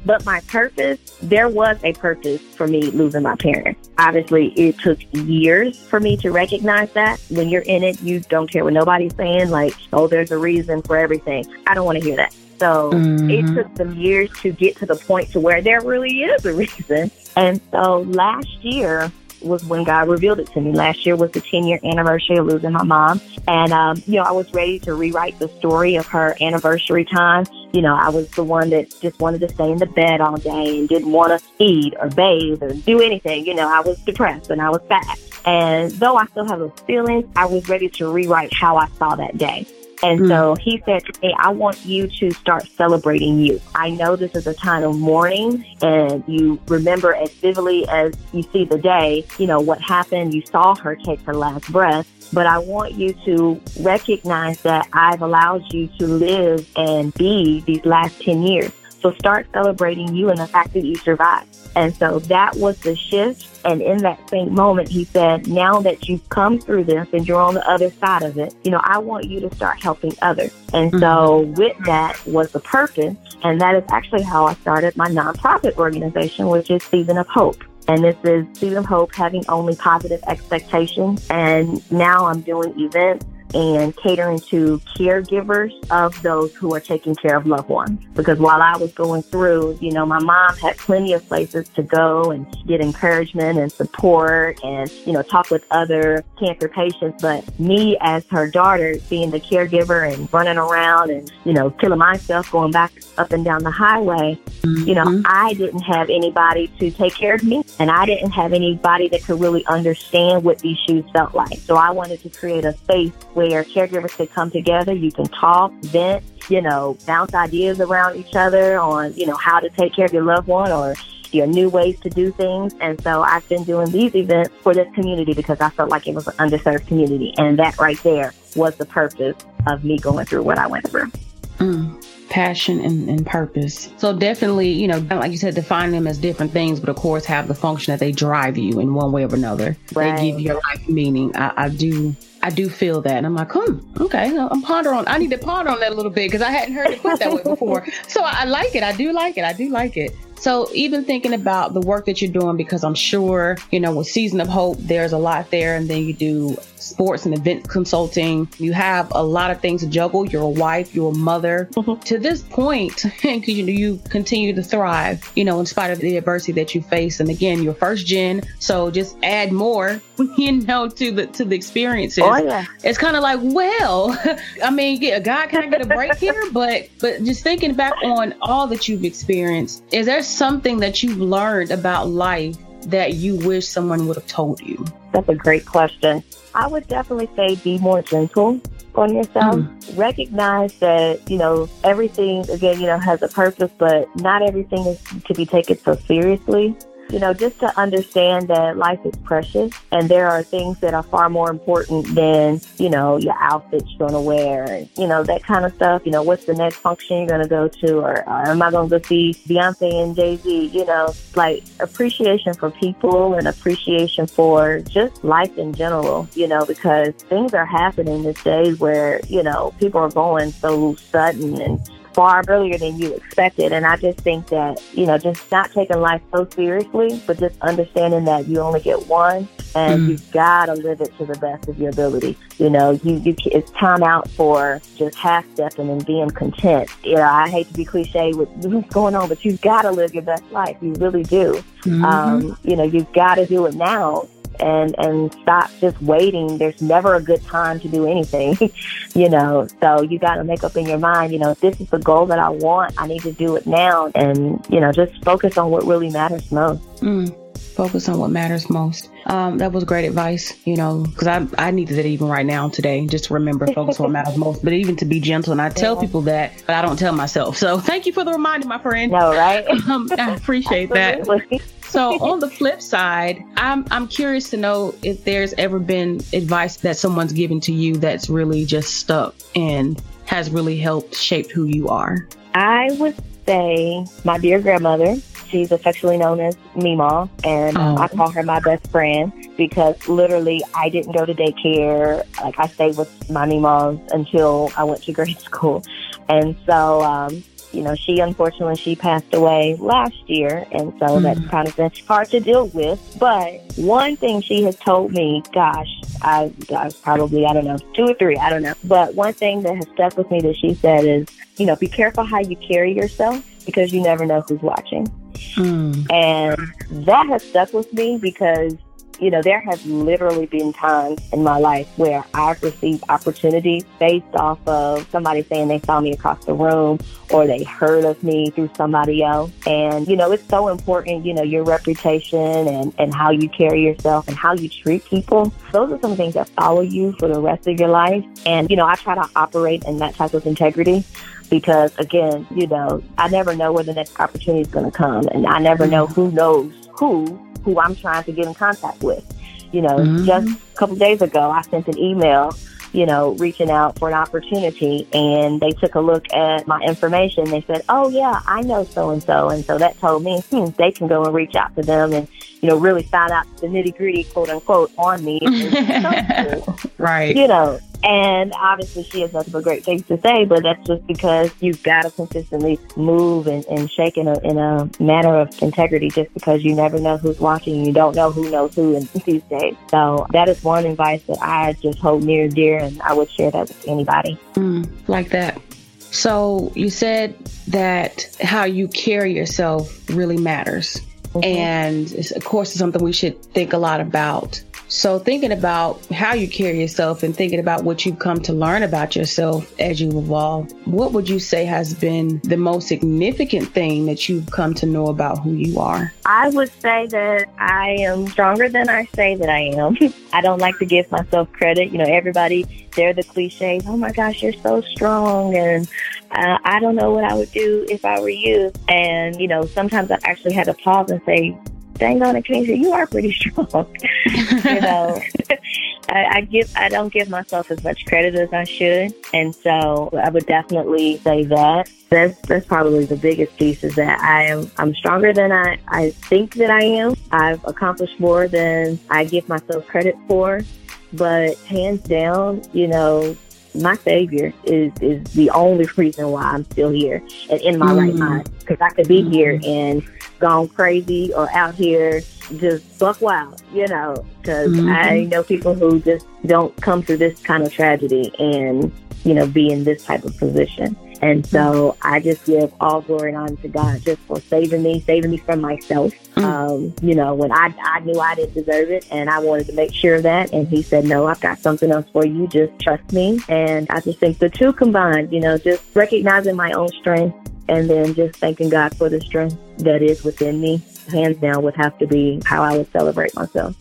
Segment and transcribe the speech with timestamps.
[0.05, 3.89] But my purpose, there was a purpose for me losing my parents.
[3.97, 7.19] Obviously, it took years for me to recognize that.
[7.29, 10.81] When you're in it, you don't care what nobody's saying, like, oh, there's a reason
[10.81, 11.45] for everything.
[11.67, 12.33] I don't want to hear that.
[12.59, 13.29] So mm-hmm.
[13.29, 16.53] it took some years to get to the point to where there really is a
[16.53, 17.11] reason.
[17.35, 20.73] And so last year, was when God revealed it to me.
[20.73, 23.21] Last year was the 10 year anniversary of losing my mom.
[23.47, 27.45] And, um, you know, I was ready to rewrite the story of her anniversary time.
[27.73, 30.37] You know, I was the one that just wanted to stay in the bed all
[30.37, 33.45] day and didn't want to eat or bathe or do anything.
[33.45, 35.19] You know, I was depressed and I was fat.
[35.45, 39.15] And though I still have those feelings, I was ready to rewrite how I saw
[39.15, 39.65] that day.
[40.01, 40.27] And mm.
[40.27, 43.59] so he said to me, I want you to start celebrating you.
[43.75, 48.43] I know this is a time of mourning and you remember as vividly as you
[48.43, 50.33] see the day, you know, what happened.
[50.33, 52.07] You saw her take her last breath.
[52.31, 57.83] But I want you to recognize that I've allowed you to live and be these
[57.85, 58.71] last 10 years.
[59.01, 61.55] So start celebrating you and the fact that you survived.
[61.75, 63.47] And so that was the shift.
[63.65, 67.39] And in that same moment, he said, now that you've come through this and you're
[67.39, 70.53] on the other side of it, you know, I want you to start helping others.
[70.73, 70.99] And mm-hmm.
[70.99, 73.15] so with that was the purpose.
[73.43, 77.63] And that is actually how I started my nonprofit organization, which is Season of Hope.
[77.87, 81.25] And this is Season of Hope having only positive expectations.
[81.29, 87.35] And now I'm doing events and catering to caregivers of those who are taking care
[87.35, 87.99] of loved ones.
[88.15, 91.83] Because while I was going through, you know, my mom had plenty of places to
[91.83, 97.21] go and get encouragement and support and, you know, talk with other cancer patients.
[97.21, 101.99] But me as her daughter, being the caregiver and running around and, you know, killing
[101.99, 104.87] myself going back up and down the highway, mm-hmm.
[104.87, 105.21] you know, mm-hmm.
[105.25, 109.23] I didn't have anybody to take care of me and I didn't have anybody that
[109.23, 111.57] could really understand what these shoes felt like.
[111.59, 114.93] So I wanted to create a space where caregivers could come together.
[114.93, 119.61] You can talk, vent, you know, bounce ideas around each other on, you know, how
[119.61, 120.93] to take care of your loved one or
[121.31, 122.73] your new ways to do things.
[122.81, 126.15] And so I've been doing these events for this community because I felt like it
[126.15, 127.33] was an underserved community.
[127.37, 131.09] And that right there was the purpose of me going through what I went through.
[131.59, 133.89] Mm passion and, and, purpose.
[133.97, 137.25] So definitely, you know, like you said, define them as different things, but of course
[137.25, 139.75] have the function that they drive you in one way or another.
[139.93, 140.15] Right.
[140.15, 141.35] They give your life meaning.
[141.35, 142.15] I, I, do.
[142.41, 143.15] I do feel that.
[143.15, 144.37] And I'm like, hmm, okay.
[144.37, 146.73] I'm pondering on, I need to ponder on that a little bit because I hadn't
[146.75, 147.85] heard it put that way before.
[148.07, 148.83] So I, I like it.
[148.83, 149.43] I do like it.
[149.43, 150.15] I do like it.
[150.39, 154.07] So even thinking about the work that you're doing, because I'm sure, you know, with
[154.07, 155.75] Season of Hope, there's a lot there.
[155.75, 156.57] And then you do
[156.89, 158.49] sports and event consulting.
[158.57, 160.25] You have a lot of things to juggle.
[160.25, 161.69] You're a wife, you're a mother.
[161.73, 162.01] Mm-hmm.
[162.01, 166.53] To this point, you, you continue to thrive, you know, in spite of the adversity
[166.53, 167.19] that you face.
[167.19, 168.41] And again, you're first gen.
[168.59, 170.01] So just add more,
[170.37, 172.23] you know, to the, to the experiences.
[172.25, 172.65] Oh, yeah.
[172.83, 174.17] It's kind of like, well,
[174.63, 177.93] I mean, yeah, God kind of get a break here, but, but just thinking back
[178.03, 182.55] on all that you've experienced, is there something that you've learned about life
[182.87, 184.83] that you wish someone would have told you?
[185.13, 186.23] That's a great question.
[186.55, 188.59] I would definitely say be more gentle
[188.95, 189.55] on yourself.
[189.55, 189.97] Mm.
[189.97, 195.01] Recognize that, you know, everything, again, you know, has a purpose, but not everything is
[195.25, 196.75] to be taken so seriously
[197.11, 201.03] you know, just to understand that life is precious and there are things that are
[201.03, 205.23] far more important than, you know, your outfit you're going to wear and, you know,
[205.23, 206.03] that kind of stuff.
[206.05, 208.71] You know, what's the next function you're going to go to or, or am I
[208.71, 210.67] going to go see Beyonce and Jay-Z?
[210.67, 216.65] You know, like appreciation for people and appreciation for just life in general, you know,
[216.65, 221.79] because things are happening these days where, you know, people are going so sudden and
[222.13, 223.71] far earlier than you expected.
[223.71, 227.59] And I just think that, you know, just not taking life so seriously, but just
[227.61, 230.09] understanding that you only get one and mm.
[230.09, 232.37] you've got to live it to the best of your ability.
[232.57, 236.89] You know, you, you it's time out for just half stepping and being content.
[237.03, 239.91] You know, I hate to be cliche with what's going on, but you've got to
[239.91, 240.77] live your best life.
[240.81, 241.63] You really do.
[241.81, 242.03] Mm-hmm.
[242.03, 244.27] Um, you know, you've got to do it now
[244.59, 246.57] and and stop just waiting.
[246.57, 248.57] There's never a good time to do anything,
[249.15, 249.67] you know.
[249.81, 251.99] So you got to make up in your mind, you know, if this is the
[251.99, 255.57] goal that I want, I need to do it now, and you know, just focus
[255.57, 256.81] on what really matters most.
[256.97, 257.35] Mm
[257.79, 259.09] focus on what matters most.
[259.27, 262.67] Um, that was great advice, you know, because I, I needed it even right now
[262.67, 265.53] today, just to remember focus on what matters most, but even to be gentle.
[265.53, 266.01] And I tell yeah.
[266.01, 267.55] people that, but I don't tell myself.
[267.55, 269.13] So thank you for the reminder, my friend.
[269.13, 269.65] No, right?
[269.87, 271.25] um, I appreciate that.
[271.89, 276.77] So on the flip side, I'm, I'm curious to know if there's ever been advice
[276.77, 281.65] that someone's given to you that's really just stuck and has really helped shape who
[281.65, 282.27] you are.
[282.53, 283.15] I would
[283.45, 285.17] say my dear grandmother
[285.49, 287.97] She's affectionately known as Mima, and oh.
[287.97, 292.23] I call her my best friend because literally I didn't go to daycare.
[292.39, 295.83] Like I stayed with my Mimas until I went to grade school,
[296.27, 301.21] and so um, you know, she unfortunately she passed away last year, and so mm.
[301.21, 303.17] that's kind of been hard to deal with.
[303.19, 305.89] But one thing she has told me, gosh,
[306.21, 308.73] I, I probably I don't know two or three, I don't know.
[308.83, 311.87] But one thing that has stuck with me that she said is, you know, be
[311.87, 315.05] careful how you carry yourself because you never know who's watching.
[315.55, 316.11] Mm.
[316.11, 318.75] And that has stuck with me because
[319.19, 324.33] you know, there have literally been times in my life where I've received opportunities based
[324.35, 326.99] off of somebody saying they saw me across the room
[327.31, 329.51] or they heard of me through somebody else.
[329.67, 333.83] And, you know, it's so important, you know, your reputation and, and how you carry
[333.83, 335.53] yourself and how you treat people.
[335.71, 338.23] Those are some things that follow you for the rest of your life.
[338.45, 341.03] And, you know, I try to operate in that type of integrity
[341.49, 345.27] because again, you know, I never know where the next opportunity is going to come
[345.29, 349.25] and I never know who knows who who I'm trying to get in contact with.
[349.71, 350.25] You know, mm-hmm.
[350.25, 352.55] just a couple days ago, I sent an email,
[352.91, 357.45] you know, reaching out for an opportunity, and they took a look at my information.
[357.45, 360.65] They said, "Oh yeah, I know so and so," and so that told me hmm,
[360.77, 362.27] they can go and reach out to them and
[362.61, 365.39] you know really find out the nitty gritty, quote unquote, on me.
[365.71, 367.35] so right.
[367.35, 371.05] You know, and obviously, she has nothing but great things to say, but that's just
[371.05, 375.61] because you've got to consistently move and, and shake in a, in a manner of
[375.61, 377.85] integrity just because you never know who's watching.
[377.85, 379.75] You don't know who knows who in these days.
[379.89, 383.29] So that is one advice that I just hold near and dear, and I would
[383.29, 384.39] share that with anybody.
[384.53, 385.61] Mm, like that.
[386.11, 387.37] So you said
[387.67, 391.01] that how you carry yourself really matters.
[391.33, 391.43] Mm-hmm.
[391.43, 396.33] And of course, it's something we should think a lot about so, thinking about how
[396.33, 400.09] you carry yourself and thinking about what you've come to learn about yourself as you
[400.17, 404.87] evolve, what would you say has been the most significant thing that you've come to
[404.87, 406.11] know about who you are?
[406.25, 409.95] I would say that I am stronger than I say that I am.
[410.33, 411.91] I don't like to give myself credit.
[411.91, 413.83] You know, everybody, they're the cliches.
[413.85, 415.55] Oh my gosh, you're so strong.
[415.55, 415.87] And
[416.31, 418.71] uh, I don't know what I would do if I were you.
[418.87, 421.55] And, you know, sometimes I actually had to pause and say,
[421.99, 423.95] dang on it, Kenisha, you are pretty strong.
[424.25, 425.21] you know,
[426.09, 430.09] I, I give, I don't give myself as much credit as I should, and so
[430.13, 431.89] I would definitely say that.
[432.09, 436.09] That's that's probably the biggest piece is that I am I'm stronger than I I
[436.09, 437.13] think that I am.
[437.31, 440.61] I've accomplished more than I give myself credit for,
[441.13, 443.37] but hands down, you know,
[443.75, 447.99] my savior is is the only reason why I'm still here and in my mm-hmm.
[447.99, 448.49] right mind.
[448.59, 449.31] Because I could be mm-hmm.
[449.31, 450.03] here and
[450.39, 452.21] gone crazy or out here
[452.57, 454.25] just buck wild, you know.
[454.41, 454.89] Because mm-hmm.
[454.89, 458.91] I know people who just don't come through this kind of tragedy and
[459.23, 460.97] you know be in this type of position.
[461.21, 465.01] And so I just give all glory and honor to God just for saving me,
[465.01, 466.13] saving me from myself.
[466.35, 466.43] Mm.
[466.43, 469.73] Um, you know, when I, I knew I didn't deserve it and I wanted to
[469.73, 470.53] make sure of that.
[470.53, 472.47] And he said, no, I've got something else for you.
[472.47, 473.41] Just trust me.
[473.49, 477.35] And I just think the two combined, you know, just recognizing my own strength
[477.67, 481.75] and then just thanking God for the strength that is within me, hands down, would
[481.75, 483.75] have to be how I would celebrate myself.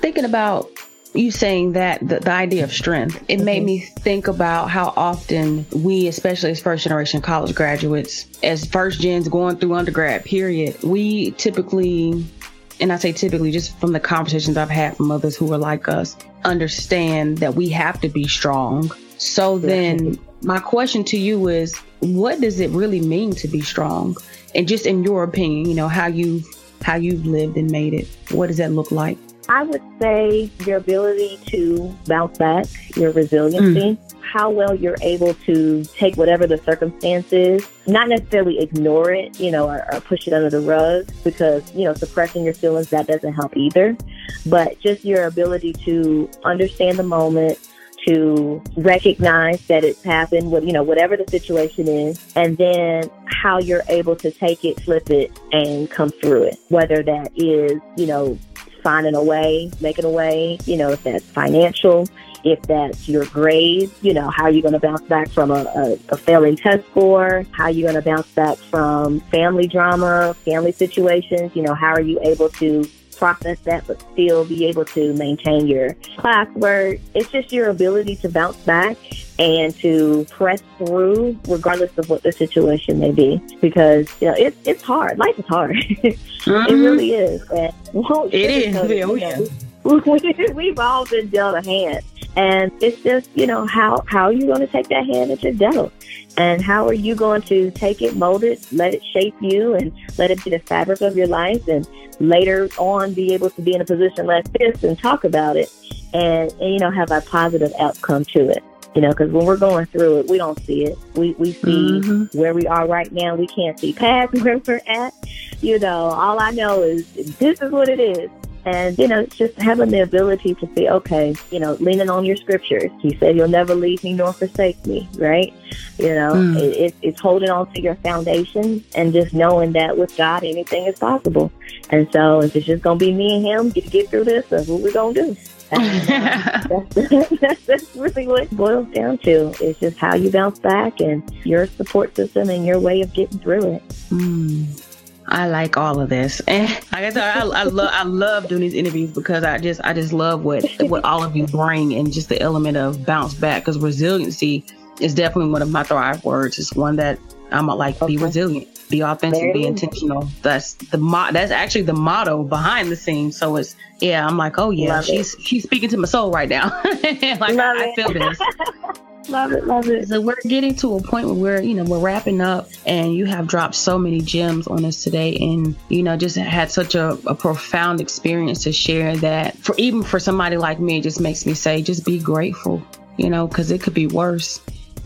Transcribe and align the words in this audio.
Thinking 0.00 0.24
about 0.24 0.68
you 1.14 1.30
saying 1.30 1.72
that 1.72 2.00
the, 2.00 2.20
the 2.20 2.30
idea 2.30 2.64
of 2.64 2.72
strength 2.72 3.22
it 3.28 3.36
mm-hmm. 3.36 3.44
made 3.44 3.62
me 3.62 3.80
think 3.80 4.28
about 4.28 4.70
how 4.70 4.92
often 4.96 5.66
we 5.74 6.08
especially 6.08 6.50
as 6.50 6.60
first 6.60 6.84
generation 6.84 7.20
college 7.20 7.54
graduates 7.54 8.26
as 8.42 8.64
first 8.64 9.00
gens 9.00 9.28
going 9.28 9.56
through 9.56 9.74
undergrad 9.74 10.24
period 10.24 10.80
we 10.82 11.32
typically 11.32 12.24
and 12.82 12.92
I 12.92 12.96
say 12.96 13.12
typically 13.12 13.52
just 13.52 13.78
from 13.78 13.92
the 13.92 14.00
conversations 14.00 14.56
I've 14.56 14.68
had 14.68 14.96
from 14.96 15.12
others 15.12 15.36
who 15.36 15.52
are 15.52 15.58
like 15.58 15.88
us, 15.88 16.16
understand 16.44 17.38
that 17.38 17.54
we 17.54 17.68
have 17.68 18.00
to 18.00 18.08
be 18.08 18.26
strong. 18.26 18.90
So 19.18 19.56
then 19.56 20.18
my 20.42 20.58
question 20.58 21.04
to 21.04 21.16
you 21.16 21.46
is 21.46 21.78
what 22.00 22.40
does 22.40 22.58
it 22.58 22.70
really 22.70 23.00
mean 23.00 23.32
to 23.36 23.46
be 23.46 23.60
strong? 23.60 24.16
And 24.56 24.66
just 24.66 24.84
in 24.84 25.04
your 25.04 25.22
opinion, 25.22 25.68
you 25.68 25.76
know, 25.76 25.86
how 25.86 26.08
you 26.08 26.42
how 26.82 26.96
you've 26.96 27.24
lived 27.24 27.56
and 27.56 27.70
made 27.70 27.94
it, 27.94 28.08
what 28.32 28.48
does 28.48 28.56
that 28.56 28.72
look 28.72 28.90
like? 28.90 29.16
I 29.48 29.64
would 29.64 29.82
say 30.00 30.50
your 30.66 30.78
ability 30.78 31.38
to 31.46 31.94
bounce 32.06 32.38
back, 32.38 32.66
your 32.96 33.10
resiliency, 33.10 33.96
mm. 33.96 34.14
how 34.20 34.50
well 34.50 34.74
you're 34.74 34.96
able 35.02 35.34
to 35.34 35.84
take 35.84 36.16
whatever 36.16 36.46
the 36.46 36.58
circumstances, 36.58 37.66
not 37.86 38.08
necessarily 38.08 38.60
ignore 38.60 39.12
it, 39.12 39.38
you 39.40 39.50
know, 39.50 39.68
or, 39.68 39.84
or 39.92 40.00
push 40.00 40.26
it 40.26 40.32
under 40.32 40.48
the 40.48 40.60
rug 40.60 41.10
because, 41.24 41.74
you 41.74 41.84
know, 41.84 41.94
suppressing 41.94 42.44
your 42.44 42.54
feelings, 42.54 42.90
that 42.90 43.06
doesn't 43.06 43.32
help 43.34 43.56
either. 43.56 43.96
But 44.46 44.78
just 44.80 45.04
your 45.04 45.26
ability 45.26 45.72
to 45.84 46.30
understand 46.44 46.98
the 46.98 47.02
moment, 47.02 47.58
to 48.06 48.62
recognize 48.76 49.64
that 49.66 49.84
it's 49.84 50.02
happened, 50.02 50.50
what 50.50 50.64
you 50.64 50.72
know, 50.72 50.82
whatever 50.82 51.16
the 51.16 51.28
situation 51.28 51.86
is, 51.88 52.32
and 52.34 52.56
then 52.58 53.08
how 53.26 53.58
you're 53.58 53.84
able 53.88 54.16
to 54.16 54.30
take 54.30 54.64
it, 54.64 54.80
flip 54.80 55.10
it, 55.10 55.38
and 55.52 55.90
come 55.90 56.10
through 56.10 56.44
it. 56.44 56.58
Whether 56.68 57.02
that 57.04 57.30
is, 57.36 57.80
you 57.96 58.06
know, 58.06 58.38
finding 58.82 59.14
a 59.14 59.22
way, 59.22 59.70
making 59.80 60.04
a 60.04 60.10
way, 60.10 60.58
you 60.66 60.76
know, 60.76 60.90
if 60.90 61.02
that's 61.02 61.24
financial, 61.24 62.06
if 62.44 62.60
that's 62.62 63.08
your 63.08 63.24
grades, 63.26 63.92
you 64.02 64.12
know, 64.12 64.28
how 64.30 64.44
are 64.44 64.50
you 64.50 64.62
going 64.62 64.74
to 64.74 64.80
bounce 64.80 65.02
back 65.02 65.30
from 65.30 65.50
a, 65.50 65.64
a, 65.76 65.92
a 66.10 66.16
failing 66.16 66.56
test 66.56 66.84
score? 66.88 67.44
How 67.52 67.64
are 67.64 67.70
you 67.70 67.82
going 67.82 67.94
to 67.94 68.02
bounce 68.02 68.26
back 68.28 68.58
from 68.58 69.20
family 69.20 69.66
drama, 69.66 70.34
family 70.44 70.72
situations? 70.72 71.54
You 71.54 71.62
know, 71.62 71.74
how 71.74 71.92
are 71.92 72.00
you 72.00 72.18
able 72.22 72.48
to 72.50 72.84
process 73.22 73.60
that 73.60 73.86
but 73.86 74.04
still 74.12 74.44
be 74.44 74.66
able 74.66 74.84
to 74.84 75.14
maintain 75.14 75.68
your 75.68 75.94
classwork? 76.18 77.00
It's 77.14 77.30
just 77.30 77.52
your 77.52 77.70
ability 77.70 78.16
to 78.16 78.28
bounce 78.28 78.56
back 78.56 78.96
and 79.38 79.72
to 79.76 80.26
press 80.28 80.60
through 80.76 81.38
regardless 81.46 81.96
of 81.98 82.10
what 82.10 82.24
the 82.24 82.32
situation 82.32 82.98
may 82.98 83.12
be 83.12 83.40
because 83.60 84.08
you 84.20 84.26
know 84.26 84.34
it's 84.36 84.56
it's 84.66 84.82
hard 84.82 85.18
life 85.18 85.38
is 85.38 85.46
hard 85.46 85.76
mm-hmm. 85.76 86.50
it 86.50 86.74
really 86.74 87.12
is 87.12 87.40
and 87.50 87.72
it 88.32 88.50
is 88.50 88.76
oh, 88.76 89.14
yeah. 89.14 89.38
we've 90.54 90.78
all 90.78 91.06
been 91.06 91.28
dealt 91.28 91.56
a 91.56 91.62
hand 91.62 92.04
and 92.36 92.70
it's 92.80 93.00
just 93.02 93.28
you 93.34 93.46
know 93.46 93.66
how 93.66 94.02
how 94.06 94.24
are 94.24 94.32
you 94.32 94.46
going 94.46 94.60
to 94.60 94.66
take 94.66 94.88
that 94.88 95.04
hand 95.06 95.30
that 95.30 95.42
you're 95.42 95.52
dealt 95.52 95.92
and 96.38 96.62
how 96.62 96.86
are 96.86 96.94
you 96.94 97.14
going 97.14 97.42
to 97.42 97.70
take 97.72 98.00
it 98.00 98.16
mold 98.16 98.42
it 98.42 98.66
let 98.72 98.94
it 98.94 99.02
shape 99.12 99.34
you 99.40 99.74
and 99.74 99.92
let 100.16 100.30
it 100.30 100.42
be 100.44 100.50
the 100.50 100.58
fabric 100.60 101.00
of 101.02 101.16
your 101.16 101.26
life 101.26 101.66
and 101.68 101.86
later 102.20 102.68
on 102.78 103.12
be 103.12 103.34
able 103.34 103.50
to 103.50 103.60
be 103.62 103.74
in 103.74 103.80
a 103.80 103.84
position 103.84 104.26
like 104.26 104.50
this 104.54 104.82
and 104.82 104.98
talk 104.98 105.24
about 105.24 105.56
it 105.56 105.70
and, 106.14 106.50
and 106.60 106.72
you 106.74 106.78
know 106.78 106.90
have 106.90 107.10
a 107.10 107.20
positive 107.22 107.72
outcome 107.78 108.24
to 108.24 108.48
it 108.48 108.62
You 108.94 109.00
know, 109.00 109.08
because 109.10 109.30
when 109.32 109.46
we're 109.46 109.56
going 109.56 109.86
through 109.86 110.18
it, 110.20 110.28
we 110.28 110.36
don't 110.36 110.58
see 110.66 110.84
it. 110.84 110.98
We 111.14 111.32
we 111.38 111.52
see 111.64 112.00
Mhm. 112.04 112.34
where 112.34 112.52
we 112.52 112.66
are 112.66 112.86
right 112.86 113.10
now. 113.10 113.34
We 113.36 113.46
can't 113.46 113.80
see 113.80 113.94
past 113.94 114.34
where 114.44 114.58
we're 114.58 114.82
at. 114.86 115.14
You 115.62 115.78
know, 115.78 116.10
all 116.24 116.38
I 116.38 116.50
know 116.50 116.82
is 116.82 117.06
this 117.38 117.62
is 117.62 117.72
what 117.72 117.88
it 117.88 117.98
is. 118.00 118.28
And, 118.64 118.96
you 118.98 119.08
know, 119.08 119.20
it's 119.20 119.36
just 119.36 119.54
having 119.58 119.90
the 119.90 120.00
ability 120.02 120.54
to 120.54 120.68
say, 120.76 120.88
okay, 120.88 121.34
you 121.50 121.58
know, 121.58 121.72
leaning 121.80 122.08
on 122.08 122.24
your 122.24 122.36
scriptures. 122.36 122.90
He 123.00 123.16
said, 123.18 123.36
You'll 123.36 123.48
never 123.48 123.74
leave 123.74 124.04
me 124.04 124.12
nor 124.12 124.32
forsake 124.32 124.84
me, 124.86 125.08
right? 125.14 125.52
You 125.98 126.14
know, 126.14 126.32
Mm. 126.32 126.56
it, 126.56 126.76
it, 126.80 126.94
it's 127.02 127.20
holding 127.20 127.50
on 127.50 127.72
to 127.72 127.80
your 127.80 127.96
foundation 127.96 128.84
and 128.94 129.12
just 129.12 129.34
knowing 129.34 129.72
that 129.72 129.98
with 129.98 130.16
God, 130.16 130.44
anything 130.44 130.86
is 130.86 130.98
possible. 130.98 131.50
And 131.90 132.10
so 132.12 132.40
if 132.40 132.54
it's 132.54 132.66
just 132.66 132.82
going 132.82 132.98
to 132.98 133.04
be 133.04 133.12
me 133.12 133.36
and 133.36 133.44
him 133.44 133.72
to 133.72 133.80
get 133.80 134.08
through 134.10 134.24
this, 134.24 134.46
that's 134.48 134.68
what 134.68 134.80
we're 134.80 134.92
going 134.92 135.14
to 135.14 135.22
do. 135.34 135.36
That's, 135.72 136.94
that's, 136.94 137.60
that's 137.66 137.96
really 137.96 138.26
what 138.26 138.42
it 138.42 138.50
boils 138.50 138.86
down 138.92 139.16
to. 139.18 139.54
It's 139.58 139.80
just 139.80 139.96
how 139.96 140.14
you 140.14 140.30
bounce 140.30 140.58
back 140.58 141.00
and 141.00 141.22
your 141.46 141.66
support 141.66 142.14
system 142.14 142.50
and 142.50 142.66
your 142.66 142.78
way 142.78 143.00
of 143.00 143.14
getting 143.14 143.38
through 143.38 143.76
it. 143.76 143.88
Mm. 144.10 144.66
I 145.26 145.48
like 145.48 145.76
all 145.76 146.00
of 146.00 146.08
this, 146.08 146.40
and 146.48 146.68
like 146.68 147.04
I 147.04 147.10
said, 147.10 147.36
I, 147.36 147.40
I 147.40 147.62
love 147.64 147.90
I 147.92 148.02
love 148.02 148.48
doing 148.48 148.60
these 148.60 148.74
interviews 148.74 149.10
because 149.12 149.44
I 149.44 149.58
just 149.58 149.80
I 149.84 149.92
just 149.92 150.12
love 150.12 150.44
what 150.44 150.64
what 150.82 151.04
all 151.04 151.22
of 151.22 151.36
you 151.36 151.46
bring 151.46 151.94
and 151.94 152.12
just 152.12 152.28
the 152.28 152.40
element 152.40 152.76
of 152.76 153.04
bounce 153.06 153.34
back 153.34 153.62
because 153.62 153.78
resiliency 153.78 154.64
is 155.00 155.14
definitely 155.14 155.50
one 155.50 155.62
of 155.62 155.70
my 155.70 155.82
thrive 155.82 156.24
words. 156.24 156.58
It's 156.58 156.74
one 156.74 156.96
that 156.96 157.18
I'm 157.50 157.66
like 157.66 158.04
be 158.06 158.16
resilient, 158.16 158.68
be 158.88 159.02
authentic, 159.02 159.40
There 159.40 159.52
be 159.52 159.64
it 159.64 159.68
intentional. 159.68 160.28
That's 160.42 160.74
the 160.74 160.98
mo- 160.98 161.30
that's 161.32 161.50
actually 161.50 161.82
the 161.82 161.94
motto 161.94 162.42
behind 162.44 162.90
the 162.90 162.96
scenes. 162.96 163.36
So 163.36 163.56
it's 163.56 163.76
yeah, 164.00 164.26
I'm 164.26 164.36
like 164.36 164.58
oh 164.58 164.70
yeah, 164.70 164.96
Love 164.96 165.04
it. 165.04 165.06
she's 165.08 165.36
she's 165.40 165.62
speaking 165.64 165.88
to 165.90 165.96
my 165.96 166.06
soul 166.06 166.30
right 166.30 166.48
now. 166.48 166.68
like 166.84 167.22
Love 167.40 167.76
I, 167.76 167.92
I 167.92 167.94
feel 167.94 168.12
this. 168.12 168.38
Love 169.28 169.52
it, 169.52 169.66
love 169.66 169.88
it. 169.88 170.08
So 170.08 170.20
we're 170.20 170.36
getting 170.42 170.74
to 170.76 170.96
a 170.96 171.02
point 171.02 171.26
where 171.26 171.34
we're, 171.34 171.62
you 171.62 171.74
know, 171.74 171.84
we're 171.84 172.00
wrapping 172.00 172.40
up 172.40 172.68
and 172.86 173.14
you 173.14 173.24
have 173.26 173.46
dropped 173.46 173.74
so 173.74 173.98
many 173.98 174.20
gems 174.20 174.66
on 174.66 174.84
us 174.84 175.02
today 175.02 175.36
and, 175.36 175.76
you 175.88 176.02
know, 176.02 176.16
just 176.16 176.36
had 176.36 176.70
such 176.70 176.94
a, 176.94 177.10
a 177.26 177.34
profound 177.34 178.00
experience 178.00 178.64
to 178.64 178.72
share 178.72 179.16
that 179.18 179.56
for 179.58 179.74
even 179.78 180.02
for 180.02 180.18
somebody 180.18 180.56
like 180.56 180.80
me, 180.80 180.98
it 180.98 181.02
just 181.02 181.20
makes 181.20 181.46
me 181.46 181.54
say, 181.54 181.82
just 181.82 182.04
be 182.04 182.18
grateful, 182.18 182.82
you 183.16 183.30
know, 183.30 183.46
because 183.46 183.70
it 183.70 183.80
could 183.80 183.94
be 183.94 184.06
worse. 184.06 184.60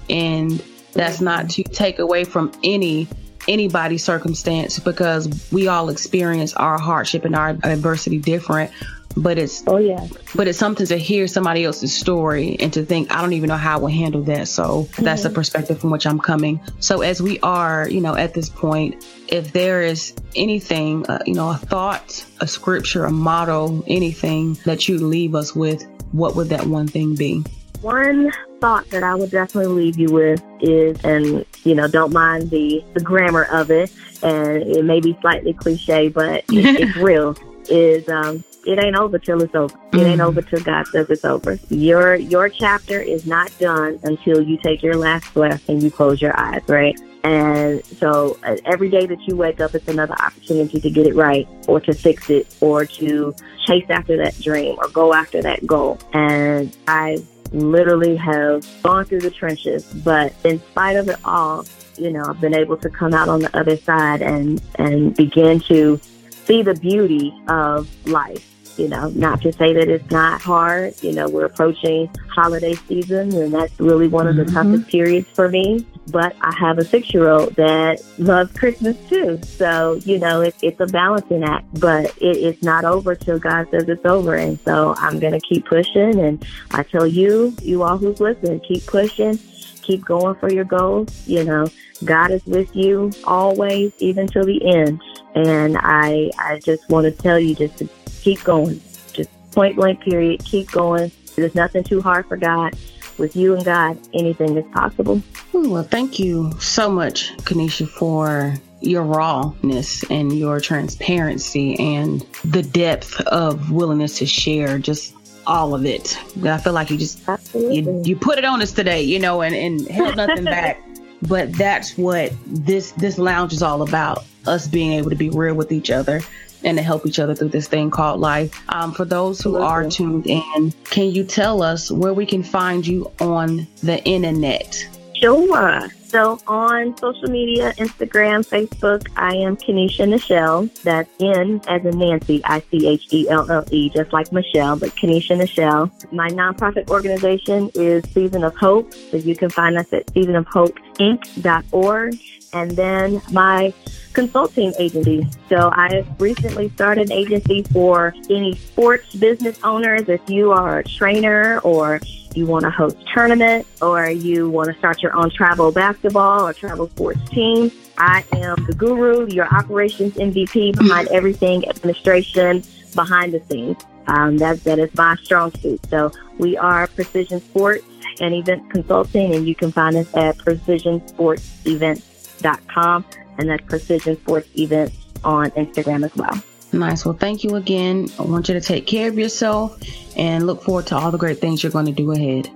And 0.09 0.63
that's 0.93 1.21
not 1.21 1.51
to 1.51 1.63
take 1.63 1.99
away 1.99 2.25
from 2.25 2.53
any 2.65 3.09
anybody's 3.49 4.03
circumstance 4.03 4.81
because 4.81 5.29
we 5.53 5.69
all 5.69 5.89
experience 5.89 6.53
our 6.55 6.79
hardship 6.79 7.25
and 7.25 7.37
our 7.37 7.51
adversity 7.63 8.19
different 8.19 8.73
but 9.17 9.39
it's 9.39 9.63
Oh, 9.67 9.79
yeah. 9.79 10.07
but 10.35 10.47
it's 10.49 10.59
something 10.59 10.87
to 10.87 10.97
hear 10.97 11.27
somebody 11.27 11.65
else's 11.65 11.95
story 11.95 12.57
and 12.61 12.73
to 12.75 12.85
think 12.85 13.11
i 13.15 13.21
don't 13.21 13.33
even 13.33 13.49
know 13.49 13.57
how 13.57 13.77
i 13.77 13.81
will 13.81 13.89
handle 13.89 14.23
that 14.25 14.47
so 14.49 14.89
that's 14.99 15.23
the 15.23 15.31
perspective 15.31 15.81
from 15.81 15.91
which 15.91 16.07
i'm 16.07 16.19
coming 16.21 16.61
so 16.81 17.01
as 17.03 17.23
we 17.23 17.41
are 17.41 17.89
you 17.89 18.01
know 18.01 18.15
at 18.15 18.35
this 18.35 18.49
point 18.49 19.05
if 19.29 19.53
there 19.53 19.83
is 19.83 20.15
anything 20.35 21.07
uh, 21.09 21.19
you 21.27 21.35
know 21.35 21.51
a 21.51 21.57
thought 21.57 22.25
a 22.41 22.47
scripture 22.47 23.05
a 23.05 23.11
motto 23.11 23.83
anything 23.87 24.55
that 24.65 24.89
you 24.89 24.99
leave 24.99 25.35
us 25.35 25.55
with 25.57 25.87
what 26.13 26.37
would 26.37 26.49
that 26.49 26.67
one 26.67 26.87
thing 26.87 27.15
be 27.15 27.43
One 27.83 28.33
thought 28.61 28.89
that 28.91 29.03
I 29.03 29.15
would 29.15 29.31
definitely 29.31 29.83
leave 29.83 29.99
you 29.99 30.09
with 30.09 30.43
is, 30.61 30.99
and 31.05 31.45
you 31.65 31.75
know, 31.75 31.87
don't 31.89 32.13
mind 32.13 32.49
the 32.51 32.83
the 32.95 33.01
grammar 33.01 33.45
of 33.53 33.71
it, 33.71 33.93
and 34.23 34.63
it 34.63 34.85
may 34.85 34.99
be 35.01 35.17
slightly 35.21 35.53
cliche, 35.53 36.09
but 36.09 36.37
it, 36.51 36.81
it's 36.81 36.97
real. 37.11 37.37
Is 37.69 38.09
um, 38.09 38.43
it 38.67 38.79
ain't 38.83 38.97
over 38.97 39.19
till 39.19 39.43
it's 39.43 39.55
over. 39.55 39.75
It 39.93 39.99
ain't 40.07 40.21
Mm. 40.21 40.27
over 40.27 40.43
till 40.43 40.61
God 40.61 40.87
says 40.89 41.07
it's 41.09 41.25
over. 41.25 41.59
Your 41.71 42.17
your 42.17 42.49
chapter 42.49 43.01
is 43.01 43.25
not 43.27 43.57
done 43.59 43.99
until 44.03 44.43
you 44.43 44.59
take 44.59 44.83
your 44.83 44.97
last 44.97 45.33
breath 45.33 45.63
and 45.69 45.83
you 45.83 45.91
close 45.91 46.21
your 46.21 46.39
eyes, 46.39 46.63
right? 46.69 46.99
And 47.25 47.83
so 47.99 48.39
uh, 48.45 48.57
every 48.67 48.89
day 48.89 49.07
that 49.07 49.19
you 49.27 49.37
wake 49.37 49.61
up, 49.61 49.75
it's 49.75 49.89
another 49.89 50.15
opportunity 50.21 50.81
to 50.81 50.91
get 50.91 51.07
it 51.07 51.15
right 51.17 51.49
or 51.67 51.81
to 51.81 51.95
fix 51.95 52.29
it 52.29 52.47
or 52.61 52.85
to 52.85 53.35
chase 53.67 53.87
after 53.89 54.17
that 54.19 54.39
dream 54.41 54.77
or 54.79 54.89
go 54.89 55.13
after 55.13 55.43
that 55.43 55.67
goal. 55.67 55.99
And 56.13 56.77
I 56.87 57.19
literally 57.53 58.17
have 58.17 58.65
gone 58.83 59.07
through 59.07 59.21
the 59.21 59.31
trenches, 59.31 59.85
but 60.05 60.35
in 60.45 60.61
spite 60.71 60.97
of 60.97 61.09
it 61.09 61.17
all, 61.25 61.65
you 61.97 62.13
know, 62.13 62.25
I've 62.29 62.41
been 62.41 62.55
able 62.55 62.77
to 62.77 62.91
come 62.91 63.15
out 63.15 63.29
on 63.29 63.41
the 63.41 63.57
other 63.59 63.77
side 63.79 64.23
and, 64.23 64.61
and 64.77 65.17
begin 65.17 65.61
to 65.61 66.01
see 66.45 66.63
the 66.63 66.75
beauty 66.75 67.35
of 67.49 67.89
life. 68.07 68.45
You 68.77 68.89
know, 68.89 69.09
not 69.11 69.41
to 69.43 69.53
say 69.53 69.73
that 69.73 69.89
it's 69.89 70.11
not 70.11 70.43
hard. 70.43 70.95
You 71.03 71.13
know, 71.13 71.29
we're 71.29 71.47
approaching 71.47 72.11
holiday 72.29 72.75
season, 72.75 73.35
and 73.35 73.53
that's 73.53 73.79
really 73.81 74.09
one 74.09 74.27
of 74.27 74.37
the 74.37 74.45
Mhm. 74.45 74.53
toughest 74.53 74.89
periods 74.89 75.27
for 75.35 75.49
me. 75.49 75.87
But 76.09 76.37
I 76.41 76.55
have 76.61 76.79
a 76.79 76.85
six 76.85 77.13
year 77.13 77.29
old 77.29 77.57
that 77.57 78.01
loves 78.19 78.53
Christmas 78.53 78.97
too. 79.09 79.41
So, 79.43 79.99
you 80.05 80.19
know, 80.19 80.43
it, 80.43 80.55
it's 80.63 80.79
a 80.81 80.87
balancing 80.87 81.43
act, 81.43 81.65
but 81.81 82.05
it, 82.21 82.37
it's 82.37 82.63
not 82.63 82.85
over 82.85 83.15
till 83.15 83.39
God 83.39 83.67
says 83.71 83.89
it's 83.89 84.05
over. 84.05 84.35
And 84.37 84.59
so 84.65 84.95
I'm 84.99 85.19
going 85.19 85.33
to 85.33 85.41
keep 85.41 85.65
pushing. 85.67 86.21
And 86.21 86.45
I 86.71 86.83
tell 86.85 87.07
you, 87.07 87.55
you 87.63 87.83
all 87.83 87.97
who's 87.99 88.21
listening, 88.21 88.61
keep 88.61 88.87
pushing, 88.87 89.39
keep 89.83 90.05
going 90.05 90.37
for 90.37 90.53
your 90.53 90.65
goals. 90.65 91.09
You 91.27 91.43
know, 91.45 91.67
God 92.05 92.31
is 92.31 92.45
with 92.47 92.75
you 92.77 93.11
always, 93.25 93.91
even 93.99 94.29
till 94.29 94.45
the 94.45 94.65
end. 94.65 95.01
And 95.37 95.77
I, 95.79 96.31
I 96.39 96.59
just 96.59 96.89
want 96.89 97.05
to 97.05 97.11
tell 97.11 97.39
you 97.39 97.55
just 97.55 97.79
to 97.79 97.89
keep 98.23 98.43
going. 98.43 98.81
Just 99.13 99.31
point 99.53 99.77
blank 99.77 100.01
period. 100.01 100.45
Keep 100.45 100.73
going. 100.73 101.13
There's 101.37 101.55
nothing 101.55 101.85
too 101.85 102.03
hard 102.03 102.27
for 102.27 102.37
God. 102.37 102.75
With 103.19 103.35
you 103.35 103.55
and 103.55 103.65
God, 103.65 103.99
anything 104.13 104.57
is 104.57 104.65
possible. 104.73 105.23
Well 105.53 105.85
thank 105.85 106.19
you 106.19 106.53
so 106.61 106.91
much 106.91 107.35
kenisha 107.39 107.89
for 107.89 108.55
your 108.81 109.05
rawness 109.05 110.05
and 110.11 110.39
your 110.39 110.61
transparency 110.61 111.79
and 111.79 112.21
the 112.45 112.63
depth 112.63 113.19
of 113.23 113.71
willingness 113.71 114.19
to 114.19 114.27
share 114.27 114.79
just 114.79 115.15
all 115.47 115.75
of 115.75 115.87
it 115.87 116.19
i 116.45 116.59
feel 116.59 116.75
like 116.75 116.91
you 116.91 116.99
just 116.99 117.19
you, 117.55 118.03
you 118.05 118.17
put 118.17 118.39
it 118.39 118.45
on 118.45 118.63
us 118.63 118.73
today, 118.73 119.03
you 119.03 119.19
know, 119.19 119.43
and, 119.43 119.55
and 119.55 119.87
held 119.89 120.17
nothing 120.17 120.45
back. 120.45 120.83
But 121.23 121.53
that's 121.55 121.97
what 121.97 122.33
this 122.47 122.93
this 122.93 123.19
lounge 123.19 123.53
is 123.53 123.63
all 123.63 123.83
about: 123.83 124.25
us 124.47 124.67
being 124.67 124.93
able 124.93 125.11
to 125.11 125.17
be 125.17 125.31
real 125.31 125.55
with 125.55 125.73
each 125.73 125.91
other 125.91 126.21
and 126.65 126.79
to 126.79 126.83
help 126.83 127.07
each 127.07 127.19
other 127.19 127.35
through 127.35 127.49
this 127.49 127.69
thing 127.69 127.91
called 127.91 128.21
life. 128.21 128.63
Um, 128.69 128.93
for 128.93 129.05
those 129.05 129.41
who 129.41 129.57
are 129.57 129.89
tuned 129.89 130.27
in, 130.27 130.73
can 130.85 131.11
you 131.11 131.25
tell 131.25 131.63
us 131.63 131.91
where 131.91 132.15
we 132.15 132.27
can 132.27 132.43
find 132.43 132.87
you 132.87 133.11
on 133.21 133.67
the 133.83 134.03
internet? 134.05 134.87
Sure. 135.21 135.89
So 136.05 136.39
on 136.47 136.97
social 136.99 137.29
media, 137.29 137.73
Instagram, 137.79 138.47
Facebook, 138.47 139.09
I 139.17 139.35
am 139.35 139.57
Kenisha 139.57 140.07
Nichelle. 140.07 140.73
That's 140.83 141.11
N 141.21 141.61
as 141.69 141.85
in 141.85 141.99
Nancy, 141.99 142.41
I 142.45 142.61
C 142.71 142.87
H 142.87 143.13
E 143.13 143.29
L 143.29 143.51
L 143.51 143.65
E, 143.71 143.91
just 143.91 144.13
like 144.13 144.31
Michelle, 144.33 144.77
but 144.77 144.91
Kenisha 144.91 145.37
Nichelle. 145.37 145.91
My 146.13 146.29
nonprofit 146.29 146.89
organization 146.91 147.73
is 147.75 148.05
Season 148.11 148.45
of 148.45 148.55
Hope. 148.57 148.95
So 148.95 149.17
you 149.17 149.35
can 149.35 149.51
find 149.51 149.77
us 149.77 149.93
at 149.93 150.07
seasonofhopeinc.org. 150.09 152.21
And 152.53 152.71
then 152.71 153.21
my 153.33 153.75
consulting 154.17 154.73
agency. 154.79 155.29
So 155.51 155.71
I 155.75 156.03
recently 156.19 156.71
started 156.71 157.11
an 157.11 157.13
agency 157.13 157.63
for 157.65 158.15
any 158.31 158.55
sports 158.55 159.15
business 159.15 159.61
owners. 159.63 160.09
If 160.09 160.23
you 160.31 160.53
are 160.53 160.79
a 160.79 160.85
trainer 160.85 161.59
or 161.59 162.01
you 162.35 162.47
want 162.47 162.65
to 162.65 162.71
host 162.71 162.97
tournaments 163.15 163.83
or 163.83 164.09
you 164.09 164.49
want 164.49 164.73
to 164.73 164.79
start 164.79 165.03
your 165.03 165.15
own 165.15 165.29
travel 165.29 165.71
basketball 165.71 166.47
or 166.47 166.55
travel 166.55 166.89
sports 166.89 167.21
team, 167.29 167.71
I 167.99 168.25
am 168.33 168.65
the 168.65 168.73
guru, 168.73 169.31
your 169.31 169.55
operations 169.55 170.15
MVP 170.15 170.79
behind 170.79 171.09
everything 171.09 171.69
administration 171.69 172.65
behind 172.95 173.35
the 173.35 173.43
scenes. 173.51 173.77
Um, 174.07 174.39
that 174.39 174.65
that 174.65 174.79
is 174.79 174.95
my 174.95 175.17
strong 175.17 175.53
suit. 175.61 175.85
So 175.91 176.11
we 176.39 176.57
are 176.57 176.87
Precision 176.87 177.41
Sports 177.41 177.85
and 178.21 178.33
Event 178.33 178.71
Consulting, 178.71 179.35
and 179.35 179.47
you 179.47 179.55
can 179.55 179.71
find 179.73 179.95
us 179.97 180.09
at 180.15 180.39
precisionsportsevents.com, 180.39 183.05
and 183.39 183.49
that's 183.49 183.65
Precision 183.65 184.17
Sports 184.17 184.49
Events 184.57 184.97
on 185.25 185.51
Instagram 185.53 186.05
as 186.05 186.15
well. 186.17 186.43
Nice. 186.73 187.05
Well, 187.05 187.15
thank 187.15 187.45
you 187.45 187.55
again. 187.55 188.09
I 188.19 188.23
want 188.23 188.49
you 188.49 188.55
to 188.55 188.61
take 188.61 188.87
care 188.87 189.09
of 189.09 189.19
yourself 189.19 189.81
and 190.17 190.47
look 190.47 190.63
forward 190.63 190.87
to 190.89 190.97
all 190.97 191.11
the 191.11 191.19
great 191.19 191.39
things 191.41 191.63
you're 191.63 191.73
going 191.73 191.87
to 191.87 191.93
do 191.93 192.13
ahead. 192.13 192.51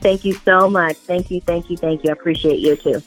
Thank 0.00 0.24
you 0.24 0.34
so 0.34 0.70
much. 0.70 0.96
Thank 0.96 1.30
you, 1.30 1.40
thank 1.40 1.70
you, 1.70 1.76
thank 1.76 2.04
you. 2.04 2.10
I 2.10 2.12
appreciate 2.12 2.60
you 2.60 2.76
too. 2.76 3.02